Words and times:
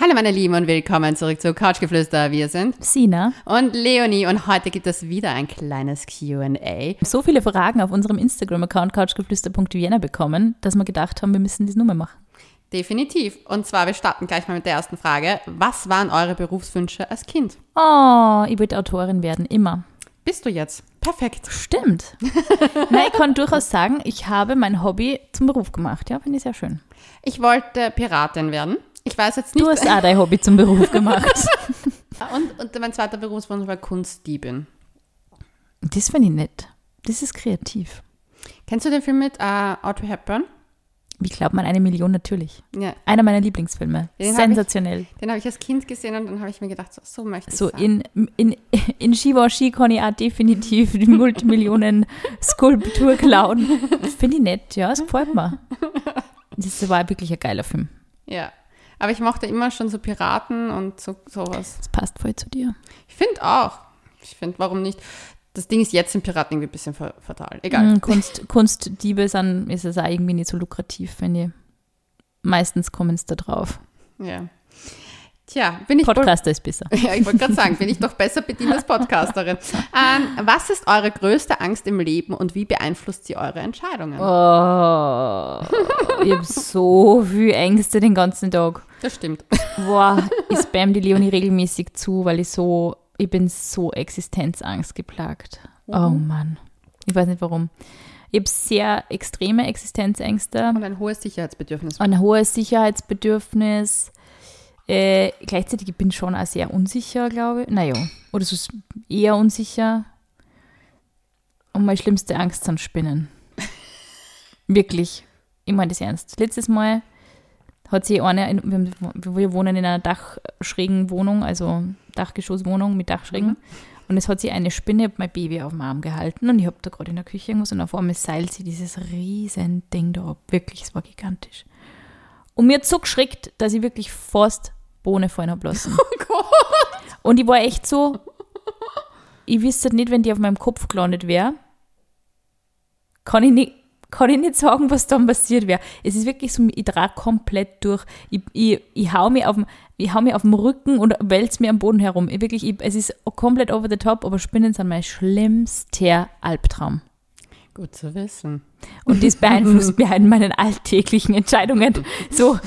Hallo 0.00 0.14
meine 0.14 0.30
Lieben 0.30 0.54
und 0.54 0.66
willkommen 0.66 1.16
zurück 1.16 1.40
zu 1.40 1.52
Couchgeflüster. 1.52 2.30
Wir 2.30 2.48
sind 2.48 2.82
Sina. 2.82 3.34
und 3.44 3.74
Leonie 3.74 4.26
und 4.26 4.46
heute 4.46 4.70
gibt 4.70 4.86
es 4.86 5.08
wieder 5.08 5.32
ein 5.32 5.46
kleines 5.46 6.06
Q&A. 6.06 6.94
So 7.04 7.20
viele 7.22 7.42
Fragen 7.42 7.80
auf 7.82 7.90
unserem 7.92 8.16
Instagram-Account 8.16 8.94
couchgeflüster.vienna 8.94 9.98
bekommen, 9.98 10.56
dass 10.62 10.74
wir 10.76 10.84
gedacht 10.84 11.20
haben, 11.20 11.34
wir 11.34 11.40
müssen 11.40 11.66
das 11.66 11.76
Nummer 11.76 11.94
machen. 11.94 12.18
Definitiv. 12.72 13.36
Und 13.44 13.66
zwar, 13.66 13.86
wir 13.86 13.92
starten 13.92 14.26
gleich 14.26 14.48
mal 14.48 14.54
mit 14.54 14.64
der 14.64 14.72
ersten 14.72 14.96
Frage. 14.96 15.40
Was 15.44 15.90
waren 15.90 16.08
eure 16.10 16.34
Berufswünsche 16.34 17.10
als 17.10 17.26
Kind? 17.26 17.58
Oh, 17.76 18.44
ich 18.48 18.58
wollte 18.58 18.78
Autorin 18.78 19.22
werden, 19.22 19.44
immer. 19.44 19.84
Bist 20.24 20.46
du 20.46 20.50
jetzt? 20.50 20.84
Perfekt. 21.02 21.48
Stimmt. 21.50 22.16
Nein, 22.90 23.08
ich 23.08 23.12
kann 23.12 23.34
durchaus 23.34 23.68
sagen, 23.68 24.00
ich 24.04 24.28
habe 24.28 24.56
mein 24.56 24.82
Hobby 24.82 25.20
zum 25.32 25.48
Beruf 25.48 25.72
gemacht. 25.72 26.08
Ja, 26.08 26.20
finde 26.20 26.38
ich 26.38 26.44
sehr 26.44 26.54
schön. 26.54 26.80
Ich 27.22 27.42
wollte 27.42 27.90
Piratin 27.90 28.52
werden. 28.52 28.78
Ich 29.04 29.16
weiß 29.16 29.36
jetzt 29.36 29.54
nicht. 29.54 29.64
Du 29.64 29.70
hast 29.70 29.86
auch 29.88 30.00
dein 30.00 30.18
Hobby 30.18 30.40
zum 30.40 30.56
Beruf 30.56 30.90
gemacht. 30.90 31.26
und, 32.34 32.58
und 32.60 32.80
mein 32.80 32.92
zweiter 32.92 33.16
Berufswunsch 33.16 33.66
war 33.66 33.76
Kunstdiebin. 33.76 34.66
Das 35.80 36.10
finde 36.10 36.28
ich 36.28 36.34
nett. 36.34 36.68
Das 37.04 37.22
ist 37.22 37.34
kreativ. 37.34 38.02
Kennst 38.66 38.86
du 38.86 38.90
den 38.90 39.02
Film 39.02 39.18
mit 39.18 39.34
äh, 39.40 39.74
Audrey 39.82 40.06
Hepburn? 40.06 40.44
Wie 41.18 41.28
glaubt 41.28 41.54
man 41.54 41.66
eine 41.66 41.78
Million 41.78 42.10
natürlich? 42.10 42.62
Ja. 42.76 42.94
Einer 43.06 43.22
meiner 43.22 43.40
Lieblingsfilme. 43.40 44.08
Den 44.18 44.34
hab 44.34 44.40
Sensationell. 44.42 45.06
Den 45.20 45.28
habe 45.30 45.38
ich 45.38 45.44
als 45.44 45.58
Kind 45.60 45.86
gesehen 45.86 46.16
und 46.16 46.26
dann 46.26 46.40
habe 46.40 46.50
ich 46.50 46.60
mir 46.60 46.66
gedacht, 46.68 46.92
so, 46.92 47.00
so 47.04 47.24
möchte 47.24 47.50
ich 47.50 47.56
So 47.56 47.68
sein. 47.68 48.02
in, 48.16 48.28
in, 48.36 48.56
in 48.98 49.12
kann 49.72 49.90
ich 49.92 50.00
auch 50.02 50.10
definitiv 50.12 50.92
die 50.92 51.06
Multimillionen-Skulptur 51.06 53.14
klauen. 53.16 53.66
Finde 54.18 54.36
ich 54.36 54.42
nett, 54.42 54.74
ja, 54.74 54.90
es 54.90 55.00
gefällt 55.00 55.32
mir. 55.34 55.58
Das 56.56 56.88
war 56.88 57.08
wirklich 57.08 57.32
ein 57.32 57.40
geiler 57.40 57.64
Film. 57.64 57.88
Ja. 58.26 58.52
Aber 59.02 59.10
ich 59.10 59.18
mochte 59.18 59.46
immer 59.46 59.72
schon 59.72 59.88
so 59.88 59.98
Piraten 59.98 60.70
und 60.70 61.00
so, 61.00 61.16
sowas. 61.26 61.74
Das 61.78 61.88
passt 61.88 62.18
voll 62.20 62.36
zu 62.36 62.48
dir. 62.48 62.74
Ich 63.08 63.14
finde 63.16 63.42
auch. 63.42 63.80
Ich 64.22 64.36
finde, 64.36 64.60
warum 64.60 64.80
nicht? 64.82 65.00
Das 65.54 65.66
Ding 65.66 65.80
ist, 65.80 65.92
jetzt 65.92 66.12
sind 66.12 66.22
Piraten 66.22 66.54
irgendwie 66.54 66.68
ein 66.68 66.72
bisschen 66.72 66.94
fa- 66.94 67.14
fatal. 67.20 67.58
Egal. 67.62 67.84
Mhm, 67.84 68.00
Kunst, 68.00 68.44
Kunstdiebe 68.48 69.28
sind, 69.28 69.68
ist 69.70 69.84
es 69.84 69.98
auch 69.98 70.06
irgendwie 70.08 70.34
nicht 70.34 70.48
so 70.48 70.56
lukrativ, 70.56 71.12
finde 71.14 71.42
ich. 71.46 71.50
Meistens 72.42 72.92
kommen 72.92 73.16
es 73.16 73.26
da 73.26 73.34
drauf. 73.34 73.80
Ja. 74.20 74.46
Tja, 75.52 75.80
bin 75.86 75.98
ich 75.98 76.06
Podcaster 76.06 76.50
ist 76.50 76.62
besser. 76.62 76.86
Ja, 76.94 77.14
ich 77.14 77.26
wollte 77.26 77.38
gerade 77.40 77.52
sagen, 77.52 77.76
bin 77.76 77.90
ich 77.90 77.98
doch 77.98 78.14
besser 78.14 78.40
bedient 78.40 78.72
als 78.72 78.84
Podcasterin. 78.84 79.58
Ähm, 79.94 80.46
was 80.46 80.70
ist 80.70 80.86
eure 80.86 81.10
größte 81.10 81.60
Angst 81.60 81.86
im 81.86 82.00
Leben 82.00 82.32
und 82.32 82.54
wie 82.54 82.64
beeinflusst 82.64 83.26
sie 83.26 83.36
eure 83.36 83.60
Entscheidungen? 83.60 84.18
Oh, 84.18 85.60
ich 86.24 86.32
habe 86.32 86.44
so 86.44 87.22
viel 87.22 87.52
Ängste 87.52 88.00
den 88.00 88.14
ganzen 88.14 88.50
Tag. 88.50 88.82
Das 89.02 89.14
stimmt. 89.14 89.44
Boah, 89.76 90.26
ich 90.48 90.58
spam 90.62 90.94
die 90.94 91.00
Leonie 91.00 91.28
regelmäßig 91.28 91.92
zu, 91.92 92.24
weil 92.24 92.40
ich 92.40 92.48
so, 92.48 92.96
ich 93.18 93.28
bin 93.28 93.48
so 93.48 93.92
Existenzangst 93.92 94.94
geplagt. 94.94 95.60
Oh 95.86 96.08
Mann. 96.08 96.58
Ich 97.04 97.14
weiß 97.14 97.26
nicht 97.26 97.42
warum. 97.42 97.68
Ich 98.30 98.38
habe 98.40 98.48
sehr 98.48 99.04
extreme 99.10 99.66
Existenzängste, 99.66 100.72
Und 100.74 100.82
ein 100.84 100.98
hohes 100.98 101.20
Sicherheitsbedürfnis. 101.20 102.00
ein 102.00 102.18
hohes 102.18 102.54
Sicherheitsbedürfnis. 102.54 104.12
Äh, 104.88 105.32
gleichzeitig 105.46 105.88
ich 105.88 105.94
bin 105.94 106.08
ich 106.08 106.16
schon 106.16 106.34
auch 106.34 106.46
sehr 106.46 106.72
unsicher, 106.72 107.28
glaube 107.28 107.62
ich. 107.62 107.68
Naja, 107.68 107.94
oder 108.32 108.44
so 108.44 108.54
ist 108.54 108.70
eher 109.08 109.36
unsicher. 109.36 110.04
Und 111.72 111.84
meine 111.84 111.96
schlimmste 111.96 112.36
Angst 112.36 112.64
sind 112.64 112.80
Spinnen. 112.80 113.28
Wirklich. 114.66 115.24
Ich 115.64 115.74
meine 115.74 115.88
das 115.88 116.00
ernst. 116.00 116.38
Letztes 116.40 116.68
Mal 116.68 117.02
hat 117.88 118.04
sie 118.04 118.20
eine, 118.20 118.50
in, 118.50 118.92
wir, 119.14 119.52
wohnen 119.52 119.76
in 119.76 119.84
einer 119.84 119.98
dachschrägen 119.98 121.10
Wohnung, 121.10 121.44
also 121.44 121.84
Dachgeschosswohnung 122.14 122.96
mit 122.96 123.10
Dachschrägen. 123.10 123.56
Und 124.08 124.16
es 124.16 124.28
hat 124.28 124.40
sie 124.40 124.50
eine 124.50 124.70
Spinne, 124.70 125.04
hat 125.04 125.18
mein 125.18 125.30
Baby 125.30 125.62
auf 125.62 125.72
dem 125.72 125.80
Arm 125.80 126.00
gehalten 126.00 126.50
und 126.50 126.58
ich 126.58 126.66
habe 126.66 126.76
da 126.82 126.90
gerade 126.90 127.10
in 127.10 127.16
der 127.16 127.24
Küche 127.24 127.52
irgendwas 127.52 127.72
und 127.72 127.80
auf 127.80 127.94
einmal 127.94 128.14
seilt 128.14 128.52
sie 128.52 128.64
dieses 128.64 128.98
riesen 129.10 129.82
Ding 129.90 130.12
da 130.12 130.26
ab. 130.26 130.38
Wirklich, 130.48 130.82
es 130.82 130.94
war 130.94 131.02
gigantisch. 131.02 131.64
Und 132.54 132.66
mir 132.66 132.76
hat 132.76 132.84
so 132.84 132.98
geschreckt, 132.98 133.52
dass 133.58 133.72
ich 133.72 133.82
wirklich 133.82 134.12
fast 134.12 134.72
Bohne 135.02 135.28
fallen 135.28 135.50
habe 135.50 135.68
lassen. 135.68 135.96
Oh 136.08 136.24
Gott. 136.26 136.46
Und 137.22 137.38
ich 137.38 137.46
war 137.46 137.58
echt 137.58 137.86
so, 137.86 138.18
ich 139.44 139.60
wüsste 139.60 139.94
nicht, 139.94 140.10
wenn 140.10 140.22
die 140.22 140.32
auf 140.32 140.38
meinem 140.38 140.58
Kopf 140.58 140.88
gelandet 140.88 141.26
wäre, 141.26 141.54
kann 143.24 143.42
ich 143.42 143.52
nicht, 143.52 143.72
kann 144.10 144.30
ich 144.30 144.38
nicht 144.38 144.56
sagen, 144.56 144.90
was 144.90 145.06
dann 145.06 145.26
passiert 145.26 145.66
wäre. 145.66 145.80
Es 146.02 146.16
ist 146.16 146.26
wirklich 146.26 146.52
so, 146.52 146.68
ich 146.74 146.84
trage 146.84 147.14
komplett 147.14 147.84
durch. 147.84 148.04
Ich, 148.30 148.42
ich, 148.52 148.80
ich 148.94 149.12
hau 149.12 149.30
mich 149.30 149.46
auf 149.46 149.56
dem, 149.56 149.66
ich 149.96 150.14
hau 150.14 150.20
mich 150.20 150.34
auf 150.34 150.42
dem 150.42 150.54
Rücken 150.54 150.98
und 150.98 151.14
wälz 151.20 151.60
mir 151.60 151.70
am 151.70 151.78
Boden 151.78 151.98
herum. 151.98 152.28
Ich 152.28 152.40
wirklich, 152.40 152.66
ich, 152.66 152.76
es 152.80 152.94
ist 152.94 153.14
komplett 153.36 153.72
over 153.72 153.88
the 153.88 153.96
top, 153.96 154.24
aber 154.24 154.38
Spinnen 154.38 154.72
sind 154.72 154.88
mein 154.88 155.02
schlimmster 155.02 156.28
Albtraum. 156.40 157.02
Gut 157.74 157.94
zu 157.94 158.14
wissen. 158.14 158.60
Und 159.06 159.22
das 159.24 159.36
beeinflusst 159.36 159.98
mich 159.98 160.10
in 160.10 160.28
meinen 160.28 160.52
alltäglichen 160.52 161.34
Entscheidungen. 161.34 162.04
So, 162.30 162.58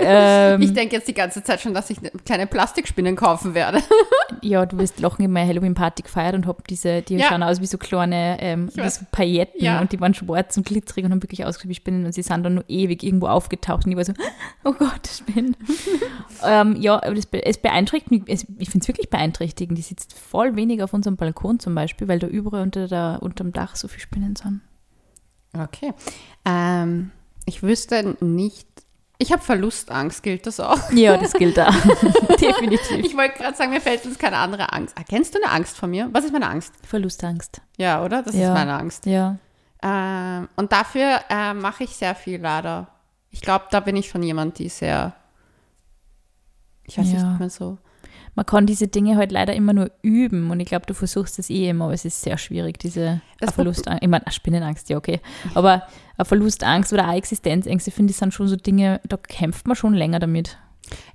ähm, 0.00 0.60
Ich 0.62 0.72
denke 0.72 0.96
jetzt 0.96 1.08
die 1.08 1.14
ganze 1.14 1.42
Zeit 1.42 1.60
schon, 1.60 1.74
dass 1.74 1.90
ich 1.90 2.00
ne- 2.00 2.10
kleine 2.24 2.46
Plastikspinnen 2.46 3.16
kaufen 3.16 3.54
werde. 3.54 3.80
Ja, 4.40 4.66
du 4.66 4.76
wirst 4.76 5.00
lachen, 5.00 5.22
ich 5.22 5.24
habe 5.24 5.32
meine 5.32 5.48
Halloween-Party 5.48 6.02
gefeiert 6.02 6.34
und 6.34 6.46
hab 6.46 6.66
diese, 6.68 7.00
die 7.00 7.16
Ja. 7.16 7.28
schauen 7.28 7.42
aus 7.42 7.60
wie 7.62 7.66
so 7.66 7.78
kleine, 7.78 8.36
ähm, 8.40 8.68
wie 8.74 8.88
so 8.90 9.02
Pailletten 9.10 9.62
Ja. 9.62 9.80
und 9.80 9.92
die 9.92 10.00
waren 10.00 10.12
schwarz 10.12 10.56
und 10.58 10.66
glitzerig 10.66 11.04
und 11.06 11.12
haben 11.12 11.22
wirklich 11.22 11.44
ausgesehen 11.46 11.70
wie 11.70 11.74
Spinnen 11.74 12.04
und 12.04 12.12
sie 12.12 12.20
sind 12.22 12.42
dann 12.42 12.54
nur 12.56 12.64
ewig 12.68 13.02
irgendwo 13.02 13.28
aufgetaucht 13.28 13.86
und 13.86 13.92
ich 13.92 13.96
war 13.96 14.04
so, 14.04 14.12
oh 14.64 14.72
Gott, 14.72 15.06
Spinnen. 15.06 15.56
ähm, 16.44 16.76
ja, 16.78 16.96
aber 16.96 17.14
das, 17.14 17.26
es 17.30 17.56
beeinträchtigt 17.58 18.10
mich, 18.10 18.22
es, 18.26 18.44
ich 18.58 18.68
finde 18.68 18.82
es 18.84 18.88
wirklich 18.88 19.08
beeinträchtigend. 19.08 19.78
Die 19.78 19.82
sitzt 19.82 20.12
voll 20.12 20.56
wenig 20.56 20.82
auf 20.82 20.92
unserem 20.92 21.16
Balkon 21.16 21.58
zum 21.58 21.74
Beispiel, 21.74 22.06
weil 22.08 22.18
da 22.18 22.26
überall 22.26 22.62
unter 22.62 22.86
der, 22.88 23.20
unterm 23.22 23.52
Dach 23.52 23.76
so 23.76 23.88
viele 23.88 24.02
Spinnen 24.02 24.36
sind. 24.36 24.60
Okay. 25.56 25.92
Ähm, 26.44 27.12
ich 27.46 27.62
wüsste 27.62 28.16
nicht. 28.20 28.66
Ich 29.18 29.32
habe 29.32 29.42
Verlustangst, 29.42 30.22
gilt 30.24 30.46
das 30.46 30.58
auch? 30.58 30.90
Ja, 30.90 31.16
das 31.16 31.32
gilt 31.34 31.56
da. 31.56 31.70
Definitiv. 32.40 33.04
Ich 33.04 33.16
wollte 33.16 33.38
gerade 33.38 33.56
sagen, 33.56 33.70
mir 33.70 33.80
fällt 33.80 34.04
jetzt 34.04 34.18
keine 34.18 34.36
andere 34.38 34.72
Angst. 34.72 34.94
Ah, 34.98 35.02
kennst 35.08 35.34
du 35.34 35.42
eine 35.42 35.52
Angst 35.52 35.76
von 35.76 35.90
mir? 35.90 36.08
Was 36.12 36.24
ist 36.24 36.32
meine 36.32 36.48
Angst? 36.48 36.74
Verlustangst. 36.86 37.60
Ja, 37.76 38.02
oder? 38.04 38.22
Das 38.22 38.34
Ja. 38.34 38.48
ist 38.48 38.54
meine 38.54 38.74
Angst. 38.74 39.06
Ja. 39.06 39.36
Ähm, 39.82 40.48
und 40.56 40.72
dafür 40.72 41.20
äh, 41.30 41.54
mache 41.54 41.84
ich 41.84 41.94
sehr 41.94 42.14
viel 42.14 42.40
leider. 42.40 42.88
Ich 43.30 43.40
glaube, 43.40 43.66
da 43.70 43.80
bin 43.80 43.96
ich 43.96 44.08
schon 44.08 44.22
jemand, 44.22 44.58
die 44.58 44.68
sehr. 44.68 45.14
Ich 46.84 46.98
weiß 46.98 47.12
Ja. 47.12 47.22
nicht 47.30 47.38
mehr 47.40 47.50
so. 47.50 47.78
Man 48.34 48.46
kann 48.46 48.66
diese 48.66 48.88
Dinge 48.88 49.16
halt 49.16 49.32
leider 49.32 49.54
immer 49.54 49.72
nur 49.72 49.90
üben 50.02 50.50
und 50.50 50.60
ich 50.60 50.66
glaube, 50.66 50.86
du 50.86 50.94
versuchst 50.94 51.38
es 51.38 51.50
eh 51.50 51.68
immer, 51.68 51.84
aber 51.84 51.94
es 51.94 52.04
ist 52.04 52.22
sehr 52.22 52.36
schwierig, 52.38 52.78
diese 52.78 53.20
Verlustangst. 53.54 54.02
Ich 54.02 54.08
meine, 54.08 54.26
eine 54.26 54.32
Spinnenangst, 54.32 54.88
ja, 54.90 54.96
okay. 54.96 55.20
Aber 55.54 55.84
Verlustangst 56.20 56.92
oder 56.92 57.08
auch 57.08 57.14
Existenzängste, 57.14 57.90
finde 57.90 58.10
ich, 58.10 58.16
sind 58.16 58.34
schon 58.34 58.48
so 58.48 58.56
Dinge, 58.56 59.00
da 59.08 59.16
kämpft 59.16 59.66
man 59.66 59.76
schon 59.76 59.94
länger 59.94 60.18
damit. 60.18 60.58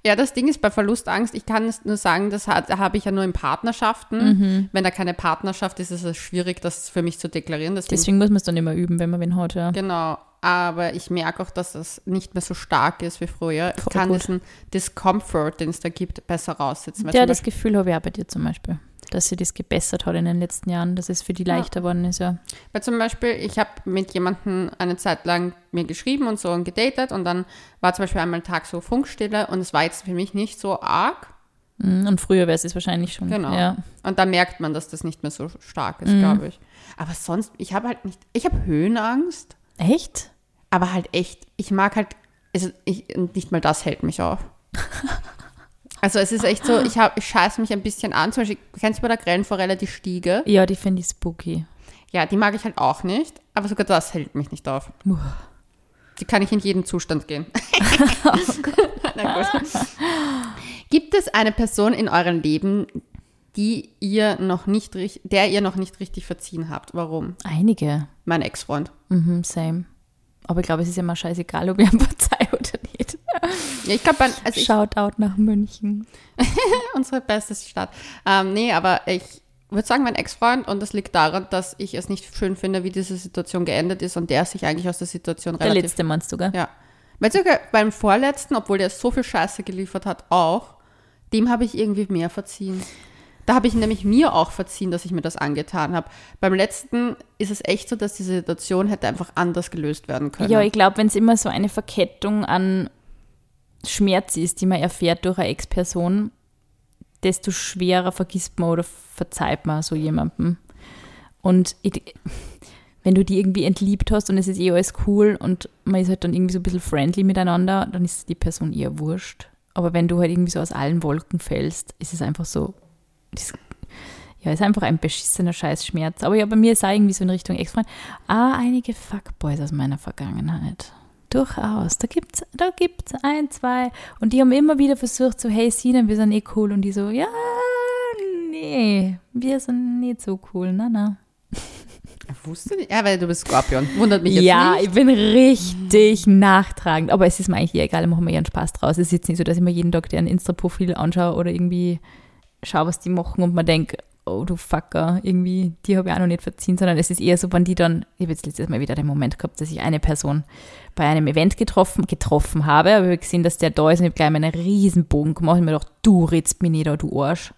Ja, 0.04 0.16
das 0.16 0.34
Ding 0.34 0.48
ist 0.48 0.62
bei 0.62 0.72
Verlustangst, 0.72 1.36
ich 1.36 1.46
kann 1.46 1.66
es 1.68 1.86
nur 1.86 1.98
sagen, 1.98 2.32
das 2.32 2.48
habe 2.48 2.98
ich 2.98 3.06
ja 3.06 3.12
nur 3.12 3.24
in 3.24 3.34
Partnerschaften. 3.34 4.18
Mhm. 4.18 4.70
Wenn 4.72 4.84
da 4.84 4.90
keine 4.90 5.14
Partnerschaft 5.14 5.80
ist, 5.80 5.92
ist 5.92 6.04
es 6.04 6.18
schwierig, 6.18 6.62
das 6.62 6.90
für 6.90 7.04
mich 7.04 7.20
zu 7.20 7.30
deklarieren. 7.30 7.76
Deswegen, 7.76 7.96
Deswegen 7.96 8.18
muss 8.18 8.30
man 8.30 8.38
es 8.38 8.44
dann 8.44 8.58
immer 8.58 8.74
üben, 8.74 8.98
wenn 8.98 9.10
man 9.10 9.20
wen 9.20 9.36
hat, 9.36 9.54
ja. 9.54 9.70
Genau, 9.72 10.18
aber 10.42 10.94
ich 10.94 11.10
merke 11.10 11.44
auch, 11.44 11.50
dass 11.50 11.74
das 11.74 12.02
nicht 12.06 12.34
mehr 12.34 12.42
so 12.42 12.54
stark 12.54 13.02
ist 13.02 13.20
wie 13.22 13.28
früher. 13.28 13.74
Ich 13.78 13.84
Voll 13.84 13.94
kann 13.94 14.10
gut. 14.10 14.22
diesen 14.22 14.42
Discomfort, 14.74 15.60
den 15.60 15.70
es 15.70 15.80
da 15.80 15.90
gibt, 15.90 16.26
besser 16.28 16.54
raussitzen. 16.54 17.06
Weil 17.06 17.16
Ja, 17.16 17.26
das 17.26 17.44
Gefühl 17.44 17.78
habe 17.78 17.90
ich 17.90 17.96
auch 17.96 18.02
bei 18.02 18.10
dir 18.10 18.28
zum 18.28 18.44
Beispiel, 18.44 18.80
dass 19.12 19.28
sie 19.28 19.36
das 19.36 19.54
gebessert 19.54 20.06
hat 20.06 20.16
in 20.16 20.26
den 20.26 20.40
letzten 20.40 20.70
Jahren, 20.70 20.96
dass 20.96 21.10
es 21.10 21.22
für 21.22 21.34
die 21.34 21.44
leichter 21.44 21.82
geworden 21.82 22.06
ist, 22.06 22.20
ja. 22.20 22.38
Weil 22.72 22.84
zum 22.84 22.98
Beispiel, 22.98 23.30
ich 23.32 23.60
habe 23.60 23.70
mit 23.86 24.14
jemandem 24.14 24.72
eine 24.78 24.98
Zeit 24.98 25.26
lang 25.26 25.54
mir 25.72 25.84
geschrieben 25.84 26.28
und 26.28 26.40
so 26.40 26.52
und 26.52 26.64
gedatet 26.64 27.12
und 27.12 27.26
dann 27.26 27.46
war 27.82 27.94
zum 27.94 28.04
Beispiel 28.04 28.22
einmal 28.22 28.40
ein 28.40 28.44
Tag 28.44 28.66
so 28.66 28.82
Funkstille 28.82 29.48
und 29.48 29.60
es 29.60 29.74
war 29.74 29.84
jetzt 29.84 30.04
für 30.06 30.14
mich 30.14 30.34
nicht 30.34 30.60
so 30.60 30.82
arg. 30.82 31.28
Mhm, 31.80 32.08
Und 32.08 32.22
früher 32.22 32.42
wäre 32.48 32.54
es 32.56 32.66
es 32.66 32.76
wahrscheinlich 32.76 33.14
schon. 33.14 33.30
Genau. 33.30 33.54
Ja. 33.54 33.78
Und 34.04 34.20
da 34.20 34.26
merkt 34.26 34.60
man, 34.60 34.74
dass 34.74 34.90
das 34.90 35.04
nicht 35.04 35.24
mehr 35.24 35.32
so 35.32 35.48
stark 35.60 36.02
ist, 36.02 36.12
Mhm. 36.12 36.20
glaube 36.20 36.48
ich. 36.48 36.60
Aber 36.98 37.14
sonst, 37.14 37.54
ich 37.58 37.74
habe 37.74 37.88
halt 37.88 38.04
nicht, 38.04 38.20
ich 38.34 38.46
habe 38.46 38.66
Höhenangst, 38.66 39.56
Echt? 39.80 40.30
aber 40.70 40.94
halt 40.94 41.10
echt, 41.14 41.48
ich 41.58 41.72
mag 41.72 41.96
halt, 41.96 42.08
also 42.54 42.70
ich, 42.86 43.06
nicht 43.34 43.52
mal 43.52 43.62
das 43.62 43.86
hält 43.86 44.04
mich 44.04 44.22
auf. 44.22 44.40
Also 46.02 46.18
es 46.20 46.32
ist 46.32 46.46
echt 46.46 46.66
so, 46.66 46.80
ich, 46.80 46.98
hab, 46.98 47.18
ich 47.18 47.28
scheiße 47.28 47.60
mich 47.60 47.74
ein 47.74 47.82
bisschen 47.82 48.14
an. 48.14 48.32
Zum 48.32 48.44
Beispiel, 48.44 48.58
kennst 48.80 49.00
du 49.00 49.02
bei 49.02 49.10
der 49.10 49.18
Grellenforelle 49.18 49.76
die 49.76 49.86
Stiege? 49.86 50.44
Ja, 50.46 50.66
die 50.66 50.78
finde 50.78 51.02
ich 51.02 51.08
spooky. 51.08 51.66
Ja, 52.14 52.26
die 52.26 52.38
mag 52.38 52.56
ich 52.56 52.64
halt 52.64 52.78
auch 52.78 53.04
nicht, 53.04 53.42
aber 53.54 53.68
sogar 53.68 53.86
das 53.86 54.14
hält 54.14 54.34
mich 54.34 54.50
nicht 54.50 54.66
auf. 54.70 54.94
Die 56.22 56.24
kann 56.24 56.42
ich 56.42 56.54
in 56.54 56.60
jeden 56.60 56.86
Zustand 56.86 57.28
gehen. 57.28 57.48
Na 59.16 59.42
gut. 59.42 59.72
Gibt 60.90 61.14
es 61.16 61.28
eine 61.28 61.52
Person 61.52 61.92
in 61.92 62.08
eurem 62.08 62.40
Leben, 62.40 62.88
die 63.56 63.90
ihr 64.00 64.40
noch 64.40 64.68
nicht, 64.68 64.96
der 65.24 65.50
ihr 65.50 65.62
noch 65.62 65.76
nicht 65.76 66.00
richtig 66.00 66.26
verziehen 66.26 66.70
habt? 66.70 66.94
Warum? 66.94 67.36
Einige. 67.44 68.08
Mein 68.26 68.42
Ex-Freund. 68.42 68.92
Mhm, 69.10 69.44
same. 69.44 69.86
Aber 70.46 70.62
ich 70.62 70.66
glaube, 70.66 70.82
es 70.82 70.90
ist 70.90 70.96
ja 70.96 71.04
mal 71.04 71.16
scheißegal, 71.16 71.70
ob 71.70 71.80
ich 71.80 71.92
ihm 71.92 72.00
verzeihe 72.00 72.48
oder 72.52 72.80
nicht. 72.98 73.18
Ja, 73.86 73.96
ich 73.96 74.04
glaube, 74.04 74.26
also 74.44 74.60
Shoutout 74.60 75.16
nach 75.18 75.38
München. 75.38 76.08
unsere 76.96 77.22
beste 77.22 77.56
Stadt. 77.56 77.90
Ähm, 78.26 78.54
nee, 78.54 78.72
aber 78.72 79.02
ich 79.06 79.24
würde 79.70 79.88
sagen, 79.88 80.04
mein 80.04 80.16
Ex-Freund, 80.16 80.68
und 80.68 80.82
das 80.82 80.94
liegt 80.94 81.14
daran, 81.14 81.48
dass 81.50 81.76
ich 81.78 81.94
es 81.94 82.10
nicht 82.10 82.36
schön 82.36 82.56
finde, 82.56 82.84
wie 82.84 82.90
diese 82.90 83.18
Situation 83.18 83.66
geendet 83.66 84.02
ist 84.02 84.18
und 84.18 84.30
der 84.30 84.46
sich 84.46 84.66
eigentlich 84.66 84.90
aus 84.90 84.98
der 84.98 85.08
Situation 85.08 85.58
Der 85.58 85.68
relativ 85.68 85.84
letzte 85.84 86.04
meinst 86.04 86.32
du, 86.32 86.38
gell? 86.38 86.52
Ja. 86.56 86.70
Weil 87.20 87.32
sogar 87.32 87.60
beim 87.72 87.92
vorletzten, 87.92 88.56
obwohl 88.56 88.78
der 88.78 88.90
so 88.90 89.12
viel 89.12 89.24
Scheiße 89.24 89.64
geliefert 89.64 90.06
hat, 90.06 90.26
auch, 90.30 90.76
dem 91.34 91.50
habe 91.50 91.66
ich 91.66 91.78
irgendwie 91.78 92.08
mehr 92.10 92.30
verziehen. 92.30 92.82
Da 93.50 93.56
habe 93.56 93.68
ich 93.68 93.74
nämlich 93.74 94.06
mir 94.06 94.36
auch 94.36 94.52
verziehen, 94.52 94.92
dass 94.92 95.06
ich 95.06 95.12
mir 95.12 95.24
das 95.24 95.36
angetan 95.36 95.96
habe. 95.96 96.08
Beim 96.40 96.54
letzten 96.54 97.16
ist 97.40 97.50
es 97.50 97.62
echt 97.66 97.90
so, 97.90 97.96
dass 97.96 98.14
die 98.14 98.22
Situation 98.22 98.86
hätte 98.86 99.08
einfach 99.08 99.32
anders 99.34 99.72
gelöst 99.72 100.08
werden 100.08 100.32
können. 100.32 100.52
Ja, 100.52 100.62
ich 100.62 100.72
glaube, 100.72 100.98
wenn 100.98 101.08
es 101.08 101.16
immer 101.16 101.36
so 101.36 101.50
eine 101.50 101.68
Verkettung 101.68 102.46
an 102.46 102.92
Schmerz 103.84 104.38
ist, 104.38 104.62
die 104.62 104.68
man 104.68 104.80
erfährt 104.80 105.26
durch 105.26 105.40
eine 105.40 105.48
Ex-Person, 105.48 106.30
desto 107.24 107.50
schwerer 107.50 108.12
vergisst 108.12 108.60
man 108.60 108.70
oder 108.70 108.84
verzeiht 108.84 109.66
man 109.66 109.82
so 109.82 109.96
jemandem. 109.96 110.58
Und 111.42 111.76
ich, 111.82 112.14
wenn 113.02 113.16
du 113.16 113.26
die 113.26 113.40
irgendwie 113.40 113.64
entliebt 113.64 114.12
hast 114.12 114.30
und 114.30 114.38
es 114.38 114.48
ist 114.48 114.60
eh 114.60 114.70
alles 114.70 114.94
cool 115.08 115.36
und 115.40 115.70
man 115.86 116.02
ist 116.02 116.10
halt 116.10 116.24
dann 116.24 116.36
irgendwie 116.36 116.54
so 116.54 116.60
ein 116.60 116.64
bisschen 116.64 116.82
friendly 116.82 117.24
miteinander, 117.24 117.88
dann 117.92 118.06
ist 118.06 118.30
die 118.30 118.36
Person 118.36 118.74
eher 118.74 119.00
wurscht. 119.00 119.50
Aber 119.74 119.94
wenn 119.94 120.08
du 120.08 120.20
halt 120.20 120.30
irgendwie 120.30 120.52
so 120.52 120.60
aus 120.60 120.72
allen 120.72 121.02
Wolken 121.02 121.40
fällst, 121.40 121.96
ist 121.98 122.14
es 122.14 122.22
einfach 122.22 122.46
so, 122.46 122.76
das, 123.32 123.54
ja, 124.42 124.52
ist 124.54 124.62
einfach 124.62 124.84
ein 124.84 124.98
beschissener 125.00 125.54
Scheißschmerz. 125.54 126.24
Aber 126.24 126.36
ja, 126.36 126.46
bei 126.46 126.56
mir 126.56 126.72
ist 126.72 126.84
auch 126.86 126.90
irgendwie 126.92 127.14
so 127.14 127.24
in 127.24 127.30
Richtung 127.30 127.58
Ex-Freund, 127.58 127.88
ah, 128.28 128.54
einige 128.58 128.94
Fuckboys 128.94 129.60
aus 129.60 129.72
meiner 129.72 129.98
Vergangenheit. 129.98 130.92
Durchaus. 131.30 131.98
Da 131.98 132.08
gibt's, 132.08 132.44
da 132.54 132.70
gibt's 132.76 133.14
ein, 133.22 133.52
zwei. 133.52 133.92
Und 134.20 134.34
die 134.34 134.42
haben 134.42 134.52
immer 134.52 134.80
wieder 134.80 134.98
versucht, 134.98 135.40
so, 135.40 135.48
hey, 135.50 135.70
Sina, 135.70 136.08
wir 136.08 136.16
sind 136.16 136.32
eh 136.32 136.44
cool. 136.56 136.72
Und 136.72 136.82
die 136.82 136.92
so, 136.92 137.10
ja, 137.10 137.28
nee, 138.52 139.18
wir 139.34 139.60
sind 139.60 140.00
nicht 140.00 140.22
so 140.22 140.40
cool. 140.54 140.72
Na, 140.74 140.90
na. 140.90 141.18
Ich 141.52 141.60
wusste 142.46 142.76
nicht. 142.76 142.92
Ja, 142.92 143.04
weil 143.04 143.18
du 143.20 143.28
bist 143.28 143.42
Skorpion. 143.48 143.88
Wundert 143.98 144.24
mich 144.24 144.34
jetzt 144.36 144.44
Ja, 144.44 144.74
nicht. 144.74 144.86
ich 144.86 144.92
bin 144.92 145.10
richtig 145.10 146.26
nachtragend. 146.28 147.12
Aber 147.12 147.26
es 147.26 147.40
ist 147.40 147.48
mir 147.50 147.58
eigentlich 147.58 147.76
egal, 147.82 148.04
ich 148.04 148.10
mache 148.10 148.22
mir 148.22 148.32
ihren 148.32 148.46
Spaß 148.46 148.74
draus. 148.74 148.92
Es 148.98 149.08
ist 149.08 149.12
jetzt 149.12 149.30
nicht 149.30 149.38
so, 149.38 149.44
dass 149.44 149.58
ich 149.58 149.64
mir 149.64 149.72
jeden 149.72 149.92
Tag 149.92 150.10
deren 150.10 150.28
Insta-Profil 150.28 150.96
anschaue 150.96 151.36
oder 151.36 151.52
irgendwie 151.52 152.00
schaue, 152.64 152.88
was 152.88 153.00
die 153.00 153.10
machen 153.10 153.44
und 153.44 153.54
mir 153.54 153.64
denke, 153.64 153.98
oh 154.30 154.46
du 154.46 154.56
Fucker, 154.56 155.20
irgendwie, 155.24 155.74
die 155.86 155.98
habe 155.98 156.10
ich 156.10 156.16
auch 156.16 156.20
noch 156.20 156.28
nicht 156.28 156.44
verziehen, 156.44 156.78
sondern 156.78 156.98
es 156.98 157.10
ist 157.10 157.20
eher 157.22 157.38
so, 157.38 157.52
wenn 157.52 157.64
die 157.64 157.76
dann, 157.76 158.06
ich 158.18 158.24
habe 158.24 158.32
jetzt 158.32 158.46
letztes 158.46 158.70
Mal 158.70 158.80
wieder 158.80 158.96
den 158.96 159.08
Moment 159.08 159.40
gehabt, 159.40 159.60
dass 159.60 159.72
ich 159.72 159.82
eine 159.82 160.00
Person 160.00 160.44
bei 160.96 161.06
einem 161.06 161.28
Event 161.28 161.58
getroffen, 161.58 162.06
getroffen 162.06 162.66
habe, 162.66 162.96
aber 162.96 163.06
ich 163.06 163.12
habe 163.12 163.18
gesehen, 163.18 163.44
dass 163.44 163.58
der 163.58 163.72
da 163.72 163.90
ist 163.90 164.00
und 164.00 164.06
ich 164.06 164.12
habe 164.12 164.16
gleich 164.16 164.30
meinen 164.30 164.52
Riesenbogen 164.52 165.34
gemacht 165.34 165.60
und 165.60 165.66
mir 165.66 165.72
gedacht, 165.72 165.92
du 166.02 166.26
ritzt 166.26 166.62
mich 166.62 166.72
nicht, 166.72 166.88
an, 166.88 166.98
du 166.98 167.22
Arsch. 167.22 167.54